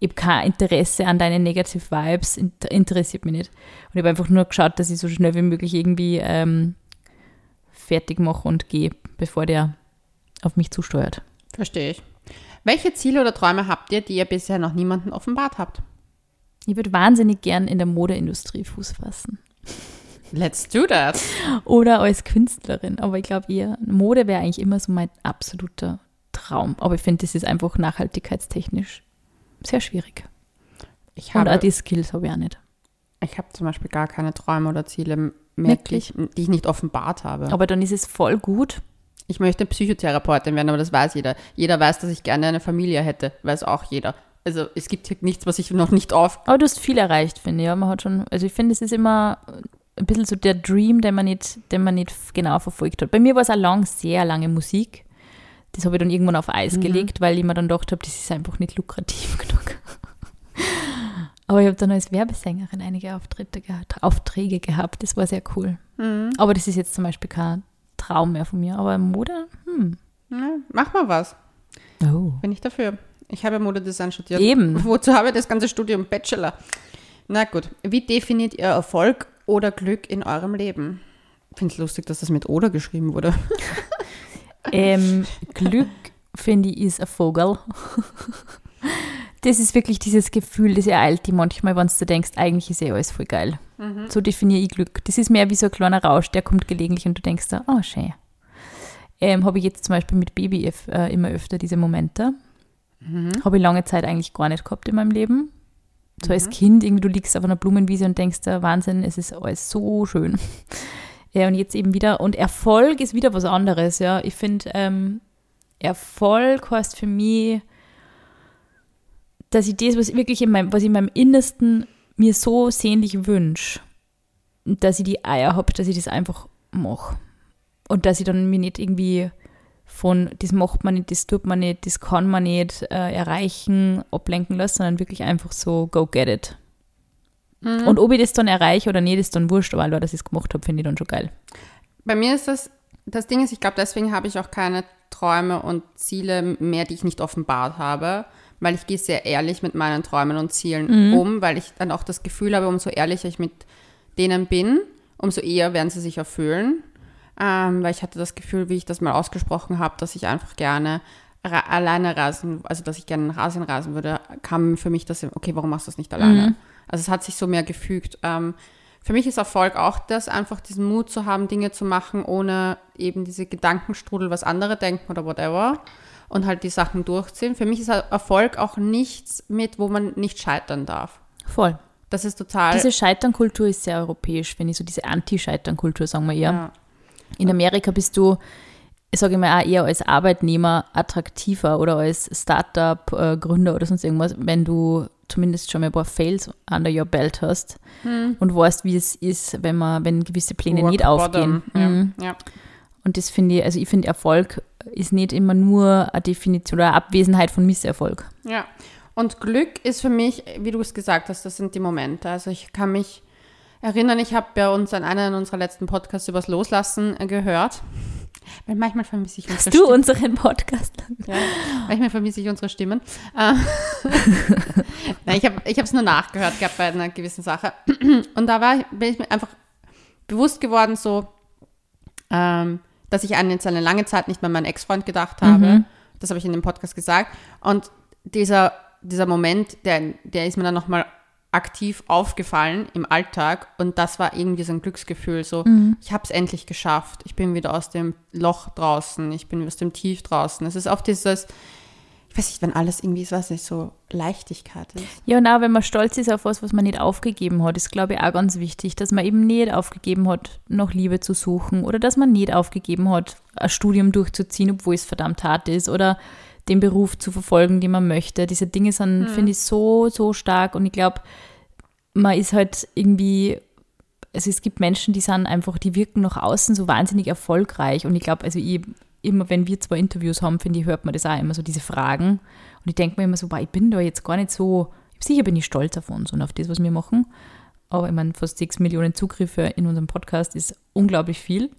Ich 0.00 0.08
habe 0.08 0.14
kein 0.14 0.46
Interesse 0.48 1.06
an 1.06 1.18
deinen 1.18 1.42
Negative 1.42 1.82
Vibes, 1.90 2.36
inter 2.36 2.70
interessiert 2.70 3.24
mich 3.24 3.32
nicht. 3.32 3.50
Und 3.50 3.94
ich 3.94 3.98
habe 3.98 4.10
einfach 4.10 4.28
nur 4.28 4.44
geschaut, 4.44 4.78
dass 4.78 4.90
ich 4.90 4.98
so 4.98 5.08
schnell 5.08 5.34
wie 5.34 5.42
möglich 5.42 5.72
irgendwie 5.72 6.18
ähm, 6.18 6.74
fertig 7.72 8.18
mache 8.18 8.46
und 8.46 8.68
gehe, 8.68 8.90
bevor 9.16 9.46
der 9.46 9.74
auf 10.42 10.56
mich 10.56 10.70
zusteuert. 10.70 11.22
Verstehe 11.54 11.92
ich. 11.92 12.02
Welche 12.64 12.94
Ziele 12.94 13.20
oder 13.20 13.34
Träume 13.34 13.68
habt 13.68 13.92
ihr, 13.92 14.00
die 14.00 14.16
ihr 14.16 14.24
bisher 14.24 14.58
noch 14.58 14.72
niemandem 14.72 15.12
offenbart 15.12 15.58
habt? 15.58 15.82
Ich 16.66 16.76
würde 16.76 16.92
wahnsinnig 16.92 17.42
gern 17.42 17.68
in 17.68 17.78
der 17.78 17.86
Modeindustrie 17.86 18.64
Fuß 18.64 18.92
fassen. 18.92 19.38
Let's 20.32 20.68
do 20.68 20.86
that. 20.86 21.20
Oder 21.64 22.00
als 22.00 22.24
Künstlerin. 22.24 22.98
Aber 22.98 23.18
ich 23.18 23.24
glaube 23.24 23.52
eher, 23.52 23.78
Mode 23.84 24.26
wäre 24.26 24.40
eigentlich 24.40 24.58
immer 24.58 24.80
so 24.80 24.90
mein 24.90 25.10
absoluter 25.22 26.00
Traum. 26.32 26.74
Aber 26.80 26.94
ich 26.94 27.02
finde, 27.02 27.24
das 27.24 27.34
ist 27.34 27.44
einfach 27.44 27.76
nachhaltigkeitstechnisch 27.78 29.02
sehr 29.62 29.80
schwierig. 29.80 30.24
Ich 31.14 31.34
Und 31.34 31.42
auch 31.42 31.52
habe, 31.52 31.58
die 31.58 31.70
Skills 31.70 32.12
habe 32.12 32.26
ich 32.26 32.32
auch 32.32 32.36
nicht. 32.36 32.58
ich 33.22 33.38
habe 33.38 33.48
zum 33.52 33.66
Beispiel 33.66 33.88
gar 33.88 34.08
keine 34.08 34.34
Träume 34.34 34.68
oder 34.68 34.84
Ziele 34.84 35.16
mehr, 35.16 35.32
die 35.56 35.68
Wirklich? 35.68 36.12
ich, 36.18 36.30
die 36.36 36.42
ich 36.42 36.48
nicht 36.48 36.66
offenbart 36.66 37.24
habe. 37.24 37.52
Aber 37.52 37.66
dann 37.66 37.80
ist 37.82 37.92
es 37.92 38.06
voll 38.06 38.38
gut. 38.38 38.82
Ich 39.26 39.40
möchte 39.40 39.64
Psychotherapeutin 39.64 40.54
werden, 40.54 40.68
aber 40.68 40.78
das 40.78 40.92
weiß 40.92 41.14
jeder. 41.14 41.34
Jeder 41.56 41.80
weiß, 41.80 41.98
dass 42.00 42.10
ich 42.10 42.22
gerne 42.22 42.46
eine 42.46 42.60
Familie 42.60 43.00
hätte. 43.02 43.32
Weiß 43.42 43.62
auch 43.62 43.84
jeder. 43.84 44.14
Also 44.44 44.66
es 44.74 44.88
gibt 44.88 45.08
hier 45.08 45.16
nichts, 45.22 45.46
was 45.46 45.58
ich 45.58 45.70
noch 45.70 45.90
nicht 45.90 46.12
auf. 46.12 46.40
Aber 46.46 46.58
du 46.58 46.64
hast 46.64 46.78
viel 46.78 46.98
erreicht, 46.98 47.38
finde 47.38 47.62
ich. 47.62 47.66
Ja, 47.66 47.76
man 47.76 47.88
hat 47.88 48.02
schon, 48.02 48.26
also 48.30 48.44
ich 48.44 48.52
finde, 48.52 48.72
es 48.72 48.82
ist 48.82 48.92
immer 48.92 49.38
ein 49.96 50.04
bisschen 50.04 50.26
so 50.26 50.36
der 50.36 50.54
Dream, 50.54 51.00
den 51.00 51.14
man 51.14 51.24
nicht, 51.24 51.58
den 51.72 51.82
man 51.82 51.94
nicht 51.94 52.12
genau 52.34 52.58
verfolgt 52.58 53.00
hat. 53.00 53.10
Bei 53.10 53.18
mir 53.20 53.34
war 53.34 53.42
es 53.42 53.50
auch 53.50 53.56
lang, 53.56 53.86
sehr 53.86 54.24
lange 54.26 54.48
Musik. 54.48 55.04
Das 55.72 55.86
habe 55.86 55.96
ich 55.96 56.00
dann 56.00 56.10
irgendwann 56.10 56.36
auf 56.36 56.48
Eis 56.48 56.78
gelegt, 56.78 57.20
weil 57.20 57.38
ich 57.38 57.44
mir 57.44 57.54
dann 57.54 57.66
gedacht 57.68 57.90
habe, 57.90 58.04
das 58.04 58.14
ist 58.14 58.30
einfach 58.30 58.58
nicht 58.58 58.76
lukrativ 58.76 59.38
genug. 59.38 59.76
Aber 61.46 61.60
ich 61.60 61.66
habe 61.66 61.76
dann 61.76 61.90
als 61.90 62.12
Werbesängerin 62.12 62.80
einige 62.80 63.16
Auftritte 63.16 63.60
gehabt, 63.60 64.02
Aufträge 64.02 64.60
gehabt. 64.60 65.02
Das 65.02 65.16
war 65.16 65.26
sehr 65.26 65.42
cool. 65.56 65.78
Aber 66.38 66.54
das 66.54 66.68
ist 66.68 66.76
jetzt 66.76 66.94
zum 66.94 67.04
Beispiel 67.04 67.28
kein 67.28 67.62
Traum 68.06 68.32
mehr 68.32 68.44
von 68.44 68.60
mir. 68.60 68.76
Aber 68.78 68.96
Mode, 68.98 69.46
hm. 69.64 69.96
Ja, 70.30 70.56
mach 70.72 70.92
mal 70.92 71.08
was. 71.08 71.36
Oh. 72.02 72.32
Bin 72.42 72.52
ich 72.52 72.60
dafür. 72.60 72.98
Ich 73.28 73.44
habe 73.44 73.58
Modedesign 73.58 74.12
studiert. 74.12 74.40
Eben. 74.40 74.84
Wozu 74.84 75.14
habe 75.14 75.28
ich 75.28 75.34
das 75.34 75.48
ganze 75.48 75.68
Studium 75.68 76.06
Bachelor? 76.06 76.54
Na 77.28 77.44
gut. 77.44 77.70
Wie 77.82 78.04
definiert 78.04 78.54
ihr 78.54 78.66
Erfolg 78.66 79.26
oder 79.46 79.70
Glück 79.70 80.10
in 80.10 80.22
eurem 80.22 80.54
Leben? 80.54 81.00
Ich 81.50 81.58
finde 81.58 81.72
es 81.72 81.78
lustig, 81.78 82.06
dass 82.06 82.20
das 82.20 82.30
mit 82.30 82.48
oder 82.48 82.70
geschrieben 82.70 83.14
wurde. 83.14 83.34
Ähm, 84.72 85.26
Glück, 85.52 85.88
finde 86.34 86.70
ich, 86.70 86.80
ist 86.80 86.98
ein 86.98 87.06
Vogel. 87.06 87.58
Das 89.44 89.58
ist 89.58 89.74
wirklich 89.74 89.98
dieses 89.98 90.30
Gefühl, 90.30 90.74
das 90.74 90.86
ereilt 90.86 91.26
die 91.26 91.32
manchmal, 91.32 91.76
wenn 91.76 91.90
du 91.98 92.06
denkst, 92.06 92.30
eigentlich 92.36 92.70
ist 92.70 92.80
eh 92.80 92.90
alles 92.90 93.10
voll 93.10 93.26
geil. 93.26 93.58
So 94.08 94.22
definiere 94.22 94.60
ich 94.60 94.70
Glück. 94.70 95.04
Das 95.04 95.18
ist 95.18 95.28
mehr 95.28 95.50
wie 95.50 95.54
so 95.54 95.66
ein 95.66 95.72
kleiner 95.72 96.02
Rausch, 96.02 96.30
der 96.30 96.40
kommt 96.40 96.66
gelegentlich 96.66 97.06
und 97.06 97.18
du 97.18 97.22
denkst 97.22 97.48
da, 97.48 97.62
oh, 97.66 97.82
schön. 97.82 98.14
Ähm, 99.20 99.44
Habe 99.44 99.58
ich 99.58 99.64
jetzt 99.64 99.84
zum 99.84 99.94
Beispiel 99.94 100.16
mit 100.16 100.34
Baby 100.34 100.70
äh, 100.88 101.12
immer 101.12 101.28
öfter 101.28 101.58
diese 101.58 101.76
Momente. 101.76 102.32
Habe 103.44 103.58
ich 103.58 103.62
lange 103.62 103.84
Zeit 103.84 104.04
eigentlich 104.04 104.32
gar 104.32 104.48
nicht 104.48 104.64
gehabt 104.64 104.88
in 104.88 104.94
meinem 104.94 105.10
Leben. 105.10 105.50
So 106.24 106.32
als 106.32 106.48
Kind, 106.48 106.82
irgendwie 106.82 107.02
du 107.02 107.08
liegst 107.08 107.36
auf 107.36 107.44
einer 107.44 107.56
Blumenwiese 107.56 108.06
und 108.06 108.16
denkst, 108.16 108.40
da 108.42 108.62
Wahnsinn, 108.62 109.04
es 109.04 109.18
ist 109.18 109.32
alles 109.32 109.70
so 109.70 110.06
schön. 110.06 110.38
Ja, 111.36 111.48
und 111.48 111.56
jetzt 111.56 111.74
eben 111.74 111.94
wieder, 111.94 112.20
und 112.20 112.36
Erfolg 112.36 113.00
ist 113.00 113.12
wieder 113.12 113.34
was 113.34 113.44
anderes, 113.44 113.98
ja. 113.98 114.20
Ich 114.22 114.36
finde, 114.36 114.70
ähm, 114.72 115.20
Erfolg 115.80 116.70
heißt 116.70 116.96
für 116.96 117.08
mich, 117.08 117.60
dass 119.54 119.68
ich 119.68 119.76
das, 119.76 119.96
was 119.96 120.14
wirklich 120.14 120.42
in 120.42 120.50
meinem, 120.50 120.72
was 120.72 120.82
ich 120.82 120.86
in 120.86 120.92
meinem 120.92 121.10
Innersten 121.14 121.86
mir 122.16 122.34
so 122.34 122.70
sehnlich 122.70 123.26
wünsche, 123.26 123.80
dass 124.64 124.98
ich 124.98 125.04
die 125.04 125.24
Eier 125.24 125.56
habe, 125.56 125.72
dass 125.72 125.88
ich 125.88 125.96
das 125.96 126.08
einfach 126.08 126.48
mache. 126.70 127.16
Und 127.88 128.06
dass 128.06 128.18
ich 128.18 128.24
dann 128.24 128.48
mir 128.48 128.58
nicht 128.58 128.78
irgendwie 128.78 129.30
von, 129.84 130.30
das 130.38 130.52
macht 130.52 130.84
man 130.84 130.94
nicht, 130.94 131.10
das 131.10 131.26
tut 131.26 131.46
man 131.46 131.58
nicht, 131.58 131.86
das 131.86 132.00
kann 132.00 132.26
man 132.26 132.44
nicht 132.44 132.82
äh, 132.90 133.12
erreichen, 133.12 134.02
ablenken 134.10 134.56
lasse, 134.56 134.76
sondern 134.76 134.98
wirklich 134.98 135.22
einfach 135.22 135.52
so, 135.52 135.86
go 135.86 136.06
get 136.06 136.28
it. 136.28 136.58
Und 137.64 137.98
ob 137.98 138.12
ich 138.12 138.20
das 138.20 138.34
dann 138.34 138.46
erreiche 138.46 138.90
oder 138.90 139.00
nicht, 139.00 139.18
ist 139.18 139.34
dann 139.36 139.48
wurscht, 139.48 139.72
aber 139.72 139.88
dass 139.98 140.12
ich 140.12 140.20
es 140.20 140.24
gemacht 140.24 140.52
habe, 140.52 140.64
finde 140.64 140.82
ich 140.82 140.84
dann 140.84 140.98
schon 140.98 141.06
geil. 141.06 141.30
Bei 142.04 142.14
mir 142.14 142.34
ist 142.34 142.46
das, 142.46 142.70
das 143.06 143.26
Ding 143.26 143.42
ist, 143.42 143.52
ich 143.52 143.60
glaube, 143.60 143.76
deswegen 143.78 144.12
habe 144.12 144.26
ich 144.26 144.38
auch 144.38 144.50
keine 144.50 144.84
Träume 145.08 145.62
und 145.62 145.82
Ziele 145.94 146.42
mehr, 146.42 146.84
die 146.84 146.94
ich 146.94 147.04
nicht 147.04 147.22
offenbart 147.22 147.78
habe, 147.78 148.26
weil 148.64 148.74
ich 148.74 148.86
gehe 148.86 148.98
sehr 148.98 149.26
ehrlich 149.26 149.62
mit 149.62 149.74
meinen 149.74 150.02
Träumen 150.02 150.36
und 150.36 150.52
Zielen 150.52 151.12
um, 151.12 151.40
weil 151.42 151.58
ich 151.58 151.72
dann 151.78 151.92
auch 151.92 152.02
das 152.02 152.22
Gefühl 152.22 152.56
habe, 152.56 152.66
umso 152.66 152.90
ehrlicher 152.90 153.28
ich 153.28 153.38
mit 153.38 153.52
denen 154.18 154.46
bin, 154.46 154.80
umso 155.18 155.40
eher 155.40 155.72
werden 155.72 155.90
sie 155.90 156.00
sich 156.00 156.18
erfüllen. 156.18 156.82
Ähm, 157.38 157.82
weil 157.82 157.90
ich 157.90 158.02
hatte 158.02 158.18
das 158.18 158.34
Gefühl, 158.34 158.68
wie 158.68 158.76
ich 158.76 158.84
das 158.84 159.00
mal 159.00 159.12
ausgesprochen 159.12 159.78
habe, 159.80 159.96
dass 159.98 160.14
ich 160.14 160.26
einfach 160.26 160.54
gerne 160.56 161.00
ra 161.44 161.60
alleine 161.68 162.16
reisen, 162.16 162.60
also 162.64 162.82
dass 162.84 162.96
ich 162.96 163.06
gerne 163.06 163.24
nach 163.24 163.36
Asien 163.36 163.64
reisen 163.64 163.94
würde, 163.94 164.20
kam 164.42 164.76
für 164.76 164.88
mich 164.88 165.04
das, 165.04 165.24
okay, 165.34 165.54
warum 165.54 165.70
machst 165.70 165.86
du 165.86 165.90
das 165.90 165.98
nicht 165.98 166.14
alleine? 166.14 166.54
Also 166.88 167.02
es 167.02 167.08
hat 167.08 167.24
sich 167.24 167.34
so 167.34 167.46
mehr 167.46 167.64
gefügt. 167.64 168.18
Ähm, 168.22 168.54
für 169.02 169.12
mich 169.12 169.26
ist 169.26 169.36
Erfolg 169.36 169.76
auch 169.76 169.98
das, 169.98 170.28
einfach 170.28 170.60
diesen 170.60 170.84
Mut 170.84 171.10
zu 171.10 171.26
haben, 171.26 171.48
Dinge 171.48 171.72
zu 171.72 171.84
machen, 171.84 172.24
ohne 172.24 172.78
eben 172.96 173.24
diese 173.24 173.44
Gedankenstrudel, 173.46 174.30
was 174.30 174.44
andere 174.44 174.76
denken 174.76 175.10
oder 175.10 175.24
whatever. 175.26 175.80
Und 176.28 176.46
halt 176.46 176.62
die 176.62 176.70
Sachen 176.70 177.04
durchziehen. 177.04 177.54
Für 177.54 177.66
mich 177.66 177.80
ist 177.80 177.88
Erfolg 177.88 178.58
auch 178.58 178.76
nichts 178.76 179.44
mit, 179.48 179.78
wo 179.78 179.88
man 179.88 180.12
nicht 180.16 180.40
scheitern 180.40 180.86
darf. 180.86 181.20
Voll. 181.46 181.78
Das 182.10 182.24
ist 182.24 182.36
total. 182.36 182.74
Diese 182.74 182.92
Scheiternkultur 182.92 183.66
ist 183.66 183.84
sehr 183.84 183.98
europäisch, 183.98 184.54
finde 184.54 184.72
ich, 184.72 184.76
so 184.76 184.84
diese 184.84 185.04
Anti-Scheitern-Kultur, 185.04 186.06
sagen 186.06 186.26
wir 186.26 186.34
eher. 186.34 186.52
ja. 186.52 186.72
In 187.38 187.50
Amerika 187.50 187.90
bist 187.90 188.16
du, 188.16 188.36
ich 189.10 189.18
sage 189.18 189.36
mal, 189.38 189.60
auch 189.60 189.66
eher 189.66 189.84
als 189.84 190.02
Arbeitnehmer 190.02 190.84
attraktiver 190.92 191.80
oder 191.80 191.96
als 191.96 192.30
Startup-Gründer 192.32 193.74
oder 193.74 193.86
sonst 193.86 194.04
irgendwas, 194.04 194.36
wenn 194.38 194.64
du 194.64 195.06
zumindest 195.26 195.70
schon 195.70 195.80
mal 195.80 195.88
ein 195.88 195.92
paar 195.92 196.04
Fails 196.04 196.50
under 196.70 196.90
your 196.90 197.06
belt 197.06 197.42
hast 197.42 197.78
und 198.04 198.54
weißt, 198.54 198.84
wie 198.84 198.94
es 198.94 199.16
ist, 199.16 199.62
wenn 199.62 199.76
man, 199.76 200.04
wenn 200.04 200.22
gewisse 200.22 200.54
Pläne 200.54 200.82
Rock 200.82 200.90
nicht 200.90 201.04
aufgehen. 201.04 201.62
bottom. 201.74 201.92
Mhm. 201.92 202.14
Ja. 202.20 202.36
Und 203.04 203.16
das 203.16 203.30
finde 203.30 203.56
ich, 203.56 203.64
also 203.64 203.78
ich 203.78 203.88
finde, 203.88 204.08
Erfolg 204.08 204.62
ist 204.92 205.12
nicht 205.12 205.32
immer 205.32 205.54
nur 205.54 206.12
eine 206.12 206.22
Definition 206.22 206.78
oder 206.78 206.88
eine 206.88 206.96
Abwesenheit 206.96 207.50
von 207.50 207.66
Misserfolg. 207.66 208.28
Ja. 208.44 208.66
Und 209.14 209.40
Glück 209.40 209.84
ist 209.84 210.00
für 210.00 210.08
mich, 210.08 210.42
wie 210.58 210.70
du 210.70 210.80
es 210.80 210.94
gesagt 210.94 211.28
hast, 211.28 211.44
das 211.44 211.56
sind 211.56 211.74
die 211.74 211.80
Momente. 211.80 212.28
Also 212.28 212.50
ich 212.50 212.72
kann 212.72 212.92
mich 212.92 213.22
erinnern, 213.80 214.18
ich 214.18 214.34
habe 214.34 214.46
bei 214.54 214.68
uns 214.68 214.92
an 214.92 215.04
einen 215.04 215.34
unserer 215.34 215.58
letzten 215.58 215.86
Podcasts 215.86 216.26
übers 216.28 216.48
Loslassen 216.48 217.18
äh, 217.20 217.26
gehört. 217.26 217.82
Weil 218.66 218.76
manchmal 218.76 219.04
vermisse 219.04 219.40
ich 219.40 219.48
unsere 219.48 219.66
Hast 219.66 219.74
du 219.74 219.86
unseren 219.86 220.34
Podcast? 220.34 220.92
Ja, 221.26 221.36
manchmal 221.88 222.10
vermisse 222.10 222.40
ich 222.40 222.48
unsere 222.48 222.68
Stimmen. 222.68 223.00
Äh, 223.36 223.54
Nein, 225.26 225.36
ich 225.36 225.44
habe 225.44 225.62
es 225.64 225.92
nur 225.92 226.02
nachgehört 226.02 226.58
gehabt 226.58 226.76
bei 226.76 226.84
einer 226.84 227.08
gewissen 227.08 227.42
Sache. 227.42 227.72
Und 228.34 228.46
da 228.46 228.60
war, 228.60 228.84
bin 228.90 229.12
ich 229.12 229.18
mir 229.18 229.30
einfach 229.30 229.48
bewusst 230.26 230.60
geworden, 230.60 230.96
so, 230.96 231.28
ähm, 232.30 232.80
dass 233.14 233.22
ich 233.22 233.36
an 233.36 233.48
jetzt 233.48 233.66
eine 233.66 233.80
lange 233.80 234.04
Zeit 234.06 234.26
nicht 234.26 234.42
mehr 234.42 234.48
an 234.48 234.52
meinen 234.52 234.64
Ex-Freund 234.64 235.06
gedacht 235.06 235.40
habe. 235.40 235.66
Mhm. 235.66 235.84
Das 236.18 236.30
habe 236.30 236.38
ich 236.38 236.44
in 236.44 236.50
dem 236.50 236.62
Podcast 236.62 236.96
gesagt. 236.96 237.36
Und 237.60 237.92
dieser, 238.24 238.72
dieser 239.02 239.26
Moment, 239.26 239.78
der, 239.84 240.14
der 240.24 240.48
ist 240.48 240.56
mir 240.56 240.64
dann 240.64 240.74
nochmal 240.74 241.06
aktiv 241.52 242.02
aufgefallen 242.08 242.88
im 242.94 243.06
Alltag 243.08 243.68
und 243.78 243.96
das 243.96 244.18
war 244.18 244.34
irgendwie 244.36 244.64
so 244.64 244.72
ein 244.72 244.82
Glücksgefühl, 244.82 245.44
so 245.44 245.64
ich 246.00 246.12
habe 246.12 246.24
es 246.24 246.30
endlich 246.30 246.66
geschafft, 246.66 247.20
ich 247.26 247.36
bin 247.36 247.54
wieder 247.54 247.72
aus 247.72 247.90
dem 247.90 248.14
Loch 248.32 248.70
draußen, 248.70 249.30
ich 249.30 249.46
bin 249.46 249.64
aus 249.64 249.76
dem 249.76 249.92
Tief 249.92 250.22
draußen. 250.22 250.66
Es 250.66 250.74
ist 250.74 250.88
oft 250.88 251.06
dieses, 251.06 251.46
weiß 252.36 252.48
nicht, 252.48 252.62
wenn 252.62 252.74
alles 252.74 253.02
irgendwie, 253.02 253.22
ich 253.22 253.32
weiß 253.32 253.50
nicht, 253.50 253.64
so 253.64 253.92
Leichtigkeit 254.10 254.92
ist. 254.94 255.04
Ja, 255.26 255.38
und 255.38 255.46
auch 255.46 255.60
wenn 255.60 255.72
man 255.72 255.82
stolz 255.82 256.16
ist 256.18 256.32
auf 256.32 256.44
was, 256.44 256.62
was 256.62 256.72
man 256.72 256.84
nicht 256.84 257.00
aufgegeben 257.00 257.62
hat, 257.62 257.76
ist, 257.76 257.90
glaube 257.90 258.14
ich, 258.14 258.20
auch 258.20 258.32
ganz 258.32 258.58
wichtig, 258.58 258.96
dass 258.96 259.12
man 259.12 259.24
eben 259.24 259.46
nicht 259.46 259.72
aufgegeben 259.72 260.28
hat, 260.28 260.60
noch 260.68 260.92
Liebe 260.92 261.20
zu 261.20 261.34
suchen 261.34 261.84
oder 261.84 261.98
dass 261.98 262.16
man 262.16 262.32
nicht 262.32 262.52
aufgegeben 262.52 263.08
hat, 263.10 263.36
ein 263.56 263.68
Studium 263.68 264.12
durchzuziehen, 264.12 264.72
obwohl 264.72 264.94
es 264.94 265.04
verdammt 265.04 265.44
hart 265.44 265.68
ist 265.68 265.88
oder 265.88 266.18
den 266.68 266.80
Beruf 266.80 267.18
zu 267.18 267.30
verfolgen, 267.30 267.80
den 267.80 267.90
man 267.90 268.08
möchte. 268.08 268.46
Diese 268.46 268.66
Dinge 268.66 268.92
sind, 268.92 269.28
finde 269.28 269.52
ich, 269.52 269.58
so, 269.58 270.08
so 270.08 270.32
stark 270.32 270.74
und 270.74 270.86
ich 270.86 270.92
glaube, 270.92 271.20
man 272.14 272.38
ist 272.38 272.52
halt 272.52 272.88
irgendwie, 272.94 273.60
also 274.32 274.50
es 274.50 274.62
gibt 274.62 274.80
Menschen, 274.80 275.12
die 275.12 275.20
sind 275.20 275.46
einfach, 275.46 275.78
die 275.78 275.94
wirken 275.94 276.20
nach 276.20 276.36
außen 276.36 276.74
so 276.74 276.88
wahnsinnig 276.88 277.26
erfolgreich 277.26 278.06
und 278.06 278.14
ich 278.14 278.22
glaube, 278.22 278.44
also 278.44 278.58
ich, 278.58 278.80
immer 279.24 279.50
wenn 279.50 279.66
wir 279.66 279.80
zwei 279.80 279.98
Interviews 279.98 280.42
haben, 280.42 280.60
finde 280.60 280.78
ich, 280.78 280.86
hört 280.86 281.04
man 281.04 281.12
das 281.12 281.26
auch 281.26 281.38
immer 281.38 281.54
so, 281.54 281.62
diese 281.62 281.80
Fragen 281.80 282.30
und 282.30 282.86
ich 282.86 282.94
denke 282.94 283.16
mir 283.18 283.24
immer 283.24 283.36
so, 283.36 283.48
boah, 283.48 283.60
ich 283.60 283.68
bin 283.68 283.90
da 283.90 284.00
jetzt 284.00 284.24
gar 284.24 284.36
nicht 284.36 284.50
so, 284.50 284.92
sicher 285.18 285.42
bin 285.42 285.56
ich 285.56 285.64
stolz 285.64 285.96
auf 285.96 286.10
uns 286.10 286.32
und 286.32 286.42
auf 286.42 286.52
das, 286.52 286.68
was 286.68 286.82
wir 286.82 286.90
machen, 286.90 287.26
aber 287.90 288.08
ich 288.08 288.14
meine, 288.14 288.32
fast 288.34 288.58
sechs 288.58 288.80
Millionen 288.80 289.14
Zugriffe 289.14 289.62
in 289.62 289.86
unserem 289.86 290.08
Podcast 290.08 290.56
ist 290.56 290.76
unglaublich 290.94 291.38
viel. 291.38 291.70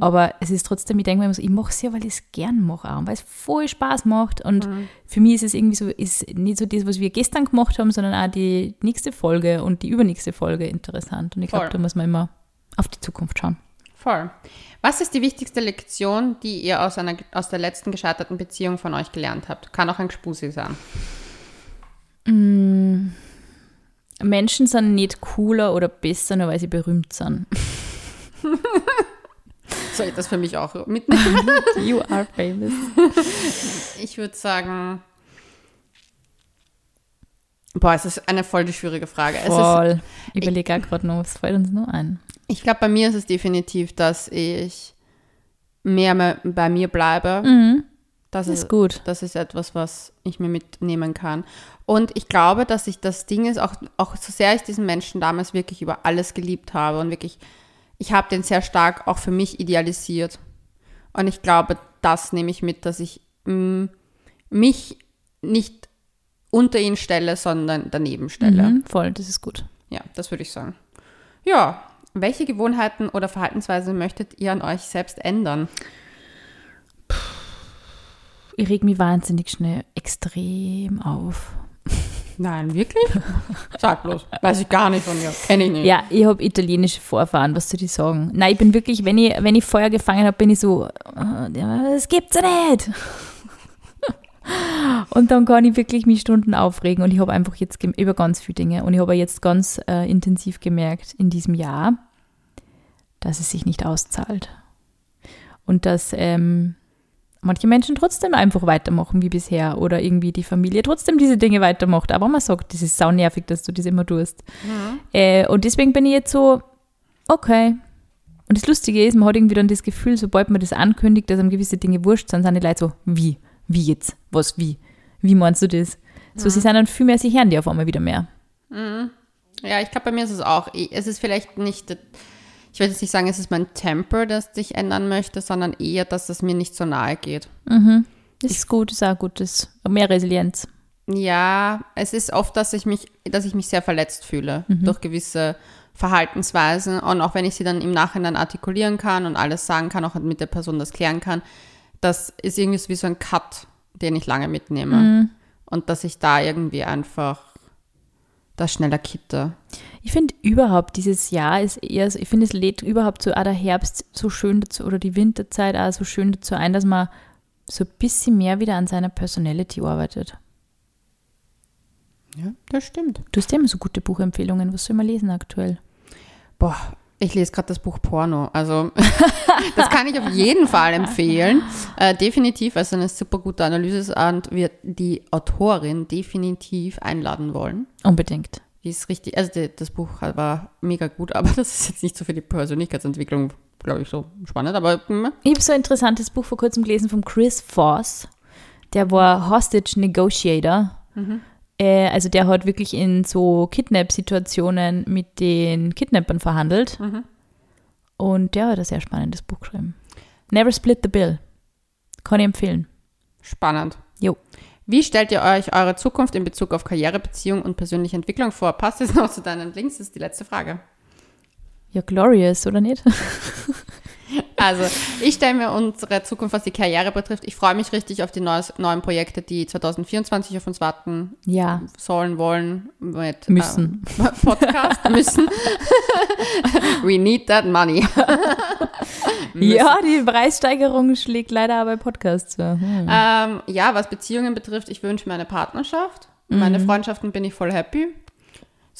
Aber 0.00 0.34
es 0.40 0.50
ist 0.50 0.66
trotzdem, 0.66 0.98
ich 0.98 1.04
denke 1.04 1.20
mir 1.20 1.26
immer 1.26 1.34
so, 1.34 1.42
ich 1.42 1.50
mache 1.50 1.70
es 1.70 1.82
ja, 1.82 1.92
weil 1.92 2.04
ich 2.04 2.14
es 2.14 2.32
gern 2.32 2.60
mache 2.62 2.92
auch, 2.92 3.06
weil 3.06 3.14
es 3.14 3.20
voll 3.20 3.68
Spaß 3.68 4.04
macht. 4.06 4.44
Und 4.44 4.68
für 5.06 5.20
mich 5.20 5.34
ist 5.34 5.44
es 5.44 5.54
irgendwie 5.54 5.76
so, 5.76 5.88
ist 5.88 6.34
nicht 6.34 6.58
so 6.58 6.66
das, 6.66 6.84
was 6.84 6.98
wir 6.98 7.10
gestern 7.10 7.44
gemacht 7.44 7.78
haben, 7.78 7.90
sondern 7.92 8.14
auch 8.14 8.30
die 8.30 8.74
nächste 8.82 9.12
Folge 9.12 9.62
und 9.62 9.82
die 9.82 9.88
übernächste 9.88 10.32
Folge 10.32 10.66
interessant. 10.66 11.36
Und 11.36 11.42
ich 11.42 11.50
glaube, 11.50 11.68
da 11.70 11.78
muss 11.78 11.94
man 11.94 12.06
immer 12.06 12.28
auf 12.76 12.88
die 12.88 13.00
Zukunft 13.00 13.38
schauen. 13.38 13.56
Voll. 13.98 14.30
Was 14.80 15.00
ist 15.00 15.12
die 15.12 15.22
wichtigste 15.22 15.58
Lektion, 15.58 16.36
die 16.42 16.60
ihr 16.60 16.82
aus, 16.82 16.98
einer, 16.98 17.16
aus 17.32 17.48
der 17.48 17.58
letzten 17.58 17.90
gescheiterten 17.90 18.38
Beziehung 18.38 18.78
von 18.78 18.94
euch 18.94 19.10
gelernt 19.10 19.48
habt? 19.48 19.72
Kann 19.72 19.90
auch 19.90 19.98
ein 19.98 20.06
Gespusi 20.06 20.52
sein. 20.52 20.76
Menschen 24.22 24.68
sind 24.68 24.94
nicht 24.94 25.20
cooler 25.20 25.74
oder 25.74 25.88
besser, 25.88 26.36
nur 26.36 26.46
weil 26.46 26.60
sie 26.60 26.68
berühmt 26.68 27.12
sind. 27.12 27.46
Soll 29.94 30.06
ich 30.06 30.14
das 30.14 30.28
für 30.28 30.38
mich 30.38 30.56
auch 30.56 30.86
mitnehmen? 30.86 31.50
You 31.84 32.00
are 32.02 32.28
famous. 32.36 32.72
Ich 34.00 34.16
würde 34.16 34.36
sagen, 34.36 35.02
boah, 37.74 37.94
es 37.94 38.04
ist 38.04 38.28
eine 38.28 38.44
voll 38.44 38.64
die 38.64 38.72
schwierige 38.72 39.08
Frage. 39.08 39.38
Es 39.38 39.48
ist, 39.48 39.50
Voll. 39.50 40.00
Ich 40.34 40.42
überlege 40.44 40.72
auch 40.72 40.82
gerade 40.82 41.04
noch, 41.04 41.18
was 41.18 41.36
fällt 41.38 41.56
uns 41.56 41.72
noch 41.72 41.88
ein? 41.88 42.20
Ich 42.48 42.62
glaube, 42.62 42.80
bei 42.80 42.88
mir 42.88 43.08
ist 43.08 43.14
es 43.14 43.26
definitiv, 43.26 43.94
dass 43.94 44.28
ich 44.28 44.94
mehr 45.84 46.14
me- 46.14 46.38
bei 46.44 46.68
mir 46.68 46.88
bleibe. 46.88 47.42
Mhm. 47.46 47.84
Das 48.30 48.46
Das 48.46 48.54
ist, 48.54 48.62
ist 48.64 48.68
gut. 48.68 49.00
Das 49.06 49.22
ist 49.22 49.36
etwas, 49.36 49.74
was 49.74 50.12
ich 50.22 50.38
mir 50.38 50.48
mitnehmen 50.48 51.14
kann. 51.14 51.44
Und 51.86 52.14
ich 52.14 52.28
glaube, 52.28 52.66
dass 52.66 52.86
ich 52.86 52.98
das 53.00 53.24
Ding 53.24 53.46
ist, 53.46 53.58
auch, 53.58 53.72
auch 53.96 54.16
so 54.16 54.30
sehr 54.32 54.54
ich 54.54 54.62
diesen 54.62 54.84
Menschen 54.84 55.20
damals 55.20 55.54
wirklich 55.54 55.80
über 55.80 56.04
alles 56.04 56.34
geliebt 56.34 56.74
habe 56.74 56.98
und 57.00 57.10
wirklich, 57.10 57.38
ich 57.96 58.12
habe 58.12 58.28
den 58.28 58.42
sehr 58.42 58.60
stark 58.60 59.06
auch 59.06 59.16
für 59.18 59.30
mich 59.30 59.60
idealisiert. 59.60 60.38
Und 61.14 61.26
ich 61.26 61.40
glaube, 61.40 61.78
das 62.02 62.32
nehme 62.34 62.50
ich 62.50 62.62
mit, 62.62 62.84
dass 62.84 63.00
ich 63.00 63.22
mh, 63.46 63.88
mich 64.50 64.98
nicht 65.40 65.88
unter 66.50 66.78
ihn 66.78 66.96
stelle, 66.96 67.34
sondern 67.36 67.90
daneben 67.90 68.28
stelle. 68.28 68.62
Mhm, 68.64 68.84
voll, 68.84 69.10
das 69.12 69.28
ist 69.28 69.40
gut. 69.40 69.64
Ja, 69.88 70.00
das 70.14 70.30
würde 70.30 70.42
ich 70.42 70.52
sagen. 70.52 70.74
Ja, 71.46 71.82
welche 72.20 72.44
Gewohnheiten 72.44 73.08
oder 73.08 73.28
Verhaltensweisen 73.28 73.98
möchtet 73.98 74.40
ihr 74.40 74.52
an 74.52 74.62
euch 74.62 74.82
selbst 74.82 75.24
ändern? 75.24 75.68
Ich 78.56 78.68
reg 78.68 78.82
mich 78.82 78.98
wahnsinnig 78.98 79.50
schnell 79.50 79.84
extrem 79.94 81.00
auf. 81.00 81.52
Nein, 82.38 82.72
wirklich? 82.72 83.04
Sag 83.78 84.04
bloß. 84.04 84.26
Weiß 84.42 84.60
ich 84.60 84.68
gar 84.68 84.90
nicht 84.90 85.04
von 85.04 85.18
mir. 85.18 85.32
Kenne 85.46 85.64
ich 85.64 85.72
nicht. 85.72 85.84
Ja, 85.84 86.04
ich 86.08 86.24
habe 86.24 86.42
italienische 86.42 87.00
Vorfahren, 87.00 87.54
was 87.56 87.68
soll 87.68 87.82
ich 87.82 87.90
sagen? 87.90 88.30
Nein, 88.32 88.52
ich 88.52 88.58
bin 88.58 88.74
wirklich, 88.74 89.04
wenn 89.04 89.18
ich, 89.18 89.34
wenn 89.40 89.56
ich 89.56 89.64
Feuer 89.64 89.90
gefangen 89.90 90.24
habe, 90.24 90.36
bin 90.36 90.50
ich 90.50 90.60
so, 90.60 90.86
äh, 90.86 91.50
das 91.52 92.08
gibt's 92.08 92.36
ja 92.36 92.42
nicht. 92.42 92.90
Und 95.10 95.30
dann 95.30 95.44
kann 95.44 95.64
ich 95.64 95.76
wirklich 95.76 96.06
mich 96.06 96.20
Stunden 96.20 96.54
aufregen 96.54 97.04
und 97.04 97.12
ich 97.12 97.20
habe 97.20 97.32
einfach 97.32 97.54
jetzt 97.56 97.84
über 97.84 98.14
ganz 98.14 98.40
viele 98.40 98.54
Dinge 98.54 98.84
und 98.84 98.94
ich 98.94 99.00
habe 99.00 99.12
jetzt 99.12 99.42
ganz 99.42 99.78
äh, 99.86 100.10
intensiv 100.10 100.60
gemerkt 100.60 101.14
in 101.18 101.28
diesem 101.28 101.52
Jahr, 101.52 101.98
dass 103.20 103.40
es 103.40 103.50
sich 103.50 103.66
nicht 103.66 103.84
auszahlt. 103.84 104.48
Und 105.66 105.86
dass 105.86 106.12
ähm, 106.16 106.76
manche 107.40 107.66
Menschen 107.66 107.94
trotzdem 107.94 108.34
einfach 108.34 108.66
weitermachen 108.66 109.22
wie 109.22 109.28
bisher 109.28 109.78
oder 109.78 110.00
irgendwie 110.00 110.32
die 110.32 110.44
Familie 110.44 110.82
trotzdem 110.82 111.18
diese 111.18 111.36
Dinge 111.36 111.60
weitermacht. 111.60 112.12
Aber 112.12 112.28
man 112.28 112.40
sagt, 112.40 112.72
das 112.72 112.82
ist 112.82 112.96
sau 112.96 113.10
nervig, 113.10 113.44
dass 113.46 113.62
du 113.62 113.72
das 113.72 113.86
immer 113.86 114.06
tust. 114.06 114.42
Äh, 115.12 115.46
und 115.48 115.64
deswegen 115.64 115.92
bin 115.92 116.06
ich 116.06 116.12
jetzt 116.12 116.32
so, 116.32 116.62
okay. 117.28 117.74
Und 118.48 118.56
das 118.56 118.66
Lustige 118.66 119.04
ist, 119.04 119.14
man 119.14 119.28
hat 119.28 119.36
irgendwie 119.36 119.54
dann 119.54 119.68
das 119.68 119.82
Gefühl, 119.82 120.16
sobald 120.16 120.48
man 120.48 120.60
das 120.60 120.72
ankündigt, 120.72 121.28
dass 121.28 121.38
einem 121.38 121.50
gewisse 121.50 121.76
Dinge 121.76 122.04
wurscht 122.04 122.30
sind, 122.30 122.44
sind 122.44 122.54
die 122.54 122.66
Leute 122.66 122.86
so, 122.86 122.92
wie? 123.04 123.36
Wie 123.66 123.82
jetzt? 123.82 124.16
Was, 124.30 124.56
wie? 124.56 124.78
Wie 125.20 125.34
meinst 125.34 125.60
du 125.60 125.68
das? 125.68 125.98
So, 126.34 126.48
sie 126.48 126.60
sind 126.60 126.74
dann 126.74 126.86
viel 126.86 127.04
mehr, 127.04 127.18
sie 127.18 127.36
hören 127.36 127.50
die 127.50 127.58
auf 127.58 127.68
einmal 127.68 127.86
wieder 127.86 128.00
mehr. 128.00 128.28
Ja, 129.62 129.80
ich 129.80 129.90
glaube, 129.90 130.06
bei 130.06 130.12
mir 130.12 130.24
ist 130.24 130.30
es 130.30 130.40
auch. 130.40 130.68
Es 130.72 131.06
ist 131.06 131.18
vielleicht 131.18 131.58
nicht, 131.58 131.96
ich 132.78 132.80
will 132.80 132.90
jetzt 132.90 133.02
nicht 133.02 133.10
sagen, 133.10 133.26
es 133.26 133.40
ist 133.40 133.50
mein 133.50 133.74
Temper, 133.74 134.24
das 134.24 134.50
sich 134.54 134.76
ändern 134.76 135.08
möchte, 135.08 135.40
sondern 135.40 135.72
eher, 135.80 136.04
dass 136.04 136.28
es 136.28 136.42
mir 136.42 136.54
nicht 136.54 136.76
so 136.76 136.84
nahe 136.84 137.16
geht. 137.16 137.48
Das 138.40 138.52
ist 138.52 138.68
gut, 138.68 138.92
ist 138.92 139.02
auch 139.02 139.18
gut, 139.18 139.40
das 139.40 139.50
ist 139.50 139.88
mehr 139.88 140.08
Resilienz. 140.08 140.68
Ja, 141.08 141.80
es 141.96 142.12
ist 142.12 142.32
oft, 142.32 142.56
dass 142.56 142.72
ich 142.74 142.86
mich, 142.86 143.10
dass 143.24 143.44
ich 143.44 143.56
mich 143.56 143.66
sehr 143.66 143.82
verletzt 143.82 144.24
fühle 144.24 144.64
durch 144.68 145.00
gewisse 145.00 145.56
Verhaltensweisen 145.92 147.00
und 147.00 147.20
auch 147.20 147.34
wenn 147.34 147.44
ich 147.44 147.56
sie 147.56 147.64
dann 147.64 147.80
im 147.80 147.90
Nachhinein 147.90 148.36
artikulieren 148.36 148.96
kann 148.96 149.26
und 149.26 149.34
alles 149.34 149.66
sagen 149.66 149.88
kann, 149.88 150.04
auch 150.04 150.14
mit 150.14 150.38
der 150.38 150.46
Person 150.46 150.78
das 150.78 150.92
klären 150.92 151.18
kann, 151.18 151.42
das 152.00 152.32
ist 152.40 152.58
irgendwie 152.58 152.78
so 152.78 152.90
wie 152.90 152.94
so 152.94 153.08
ein 153.08 153.18
Cut, 153.18 153.66
den 153.94 154.14
ich 154.14 154.26
lange 154.26 154.46
mitnehme. 154.46 155.30
Und 155.64 155.90
dass 155.90 156.04
ich 156.04 156.20
da 156.20 156.40
irgendwie 156.40 156.84
einfach 156.84 157.47
das 158.58 158.72
schneller 158.72 158.98
kitte. 158.98 159.52
Ich 160.02 160.12
finde 160.12 160.34
überhaupt, 160.42 160.96
dieses 160.96 161.30
Jahr 161.30 161.60
ist 161.60 161.78
eher, 161.78 162.10
so- 162.10 162.18
ich 162.18 162.28
finde, 162.28 162.44
es 162.44 162.52
lädt 162.52 162.82
überhaupt 162.82 163.22
so 163.22 163.32
auch 163.32 163.42
der 163.42 163.52
Herbst 163.52 164.04
so 164.12 164.30
schön 164.30 164.60
dazu 164.60 164.84
oder 164.84 164.98
die 164.98 165.16
Winterzeit 165.16 165.76
auch 165.76 165.92
so 165.92 166.04
schön 166.04 166.32
dazu 166.32 166.54
ein, 166.54 166.72
dass 166.72 166.84
man 166.84 167.08
so 167.66 167.84
ein 167.84 167.90
bisschen 167.98 168.36
mehr 168.38 168.60
wieder 168.60 168.76
an 168.76 168.86
seiner 168.86 169.08
Personality 169.10 169.80
arbeitet. 169.82 170.36
Ja, 172.36 172.52
das 172.70 172.84
stimmt. 172.84 173.22
Du 173.32 173.40
hast 173.40 173.50
ja 173.52 173.58
immer 173.58 173.68
so 173.68 173.78
gute 173.78 174.00
Buchempfehlungen. 174.00 174.72
Was 174.72 174.84
soll 174.84 174.96
man 174.96 175.06
lesen 175.06 175.30
aktuell? 175.30 175.78
Boah, 176.58 176.76
ich 177.18 177.34
lese 177.34 177.52
gerade 177.52 177.68
das 177.68 177.78
Buch 177.78 178.00
Porno. 178.00 178.48
Also, 178.52 178.92
das 179.76 179.88
kann 179.90 180.06
ich 180.06 180.18
auf 180.18 180.30
jeden 180.30 180.66
Fall 180.68 180.94
empfehlen. 180.94 181.62
Äh, 181.96 182.14
definitiv, 182.14 182.76
weil 182.76 182.82
es 182.82 182.92
eine 182.92 183.08
super 183.08 183.38
gute 183.38 183.64
Analyse 183.64 183.98
ist 183.98 184.16
und 184.16 184.50
wir 184.52 184.70
die 184.82 185.22
Autorin 185.30 186.06
definitiv 186.06 186.98
einladen 187.00 187.54
wollen. 187.54 187.86
Unbedingt. 188.04 188.60
Die 188.84 188.90
ist 188.90 189.08
richtig, 189.08 189.36
also 189.36 189.50
die, 189.52 189.70
das 189.74 189.90
Buch 189.90 190.08
war 190.20 190.70
mega 190.80 191.08
gut, 191.08 191.34
aber 191.34 191.48
das 191.56 191.80
ist 191.80 191.88
jetzt 191.88 192.02
nicht 192.02 192.16
so 192.16 192.24
für 192.24 192.34
die 192.34 192.40
Persönlichkeitsentwicklung, 192.40 193.52
glaube 193.80 194.02
ich, 194.02 194.08
so 194.08 194.26
spannend. 194.44 194.76
Aber 194.76 195.00
hm, 195.06 195.32
Ich 195.42 195.52
habe 195.52 195.62
so 195.62 195.72
ein 195.72 195.78
interessantes 195.78 196.30
Buch 196.30 196.44
vor 196.44 196.58
kurzem 196.58 196.84
gelesen 196.84 197.08
von 197.08 197.24
Chris 197.24 197.60
Voss. 197.60 198.28
Der 198.94 199.10
war 199.10 199.50
Hostage 199.50 199.94
Negotiator. 199.96 200.96
Äh, 201.78 202.08
also 202.08 202.28
der 202.28 202.46
hat 202.46 202.66
wirklich 202.66 202.94
in 202.94 203.24
so 203.24 203.66
Kidnap-Situationen 203.68 205.04
mit 205.06 205.40
den 205.40 205.94
Kidnappern 205.94 206.40
verhandelt. 206.40 206.98
Und 208.16 208.54
der 208.54 208.68
hat 208.68 208.78
ein 208.78 208.84
sehr 208.84 209.00
spannendes 209.00 209.42
Buch 209.42 209.60
geschrieben. 209.60 209.94
Never 210.50 210.72
split 210.72 210.98
the 211.02 211.08
bill. 211.08 211.38
Kann 212.24 212.40
ich 212.40 212.46
empfehlen. 212.46 212.88
Spannend. 213.40 213.96
Jo. 214.18 214.36
Wie 214.86 215.02
stellt 215.02 215.30
ihr 215.30 215.42
euch 215.42 215.74
eure 215.74 215.96
Zukunft 215.96 216.34
in 216.34 216.44
Bezug 216.44 216.72
auf 216.72 216.82
Karriere, 216.82 217.20
Beziehung 217.20 217.62
und 217.62 217.76
persönliche 217.76 218.16
Entwicklung 218.16 218.52
vor? 218.52 218.72
Passt 218.72 219.00
es 219.00 219.14
noch 219.14 219.30
zu 219.30 219.42
deinen 219.42 219.72
Links? 219.74 219.98
Das 219.98 220.08
ist 220.08 220.14
die 220.14 220.18
letzte 220.18 220.44
Frage. 220.44 220.80
Ja, 221.90 222.02
glorious, 222.02 222.66
oder 222.66 222.80
nicht? 222.80 223.04
Also, 224.58 224.84
ich 225.20 225.34
stelle 225.34 225.54
mir 225.54 225.70
unsere 225.70 226.22
Zukunft, 226.22 226.52
was 226.52 226.64
die 226.64 226.70
Karriere 226.70 227.12
betrifft. 227.12 227.44
Ich 227.46 227.54
freue 227.56 227.74
mich 227.74 227.92
richtig 227.92 228.22
auf 228.22 228.32
die 228.32 228.40
neues, 228.40 228.72
neuen 228.78 229.02
Projekte, 229.02 229.40
die 229.42 229.66
2024 229.66 230.56
auf 230.56 230.66
uns 230.66 230.80
warten 230.80 231.36
Ja, 231.44 231.82
sollen, 231.96 232.38
wollen, 232.38 232.90
mit 232.98 233.48
Müssen. 233.48 234.04
Ähm, 234.18 234.28
Podcast 234.44 235.08
müssen. 235.08 235.48
We 237.02 237.18
need 237.18 237.46
that 237.46 237.66
money. 237.66 238.06
ja 239.54 239.98
die 240.02 240.22
Preissteigerung 240.24 241.14
schlägt 241.14 241.50
leider 241.50 241.84
bei 241.84 241.96
Podcasts. 241.96 242.56
zu. 242.56 242.62
Hm. 242.62 243.06
Ähm, 243.08 243.62
ja, 243.66 243.94
was 243.94 244.10
Beziehungen 244.10 244.54
betrifft, 244.54 244.88
ich 244.88 245.02
wünsche 245.02 245.28
mir 245.28 245.34
eine 245.34 245.44
Partnerschaft. 245.44 246.28
Meine 246.50 246.80
Freundschaften 246.80 247.30
bin 247.30 247.44
ich 247.44 247.52
voll 247.52 247.70
happy. 247.70 248.08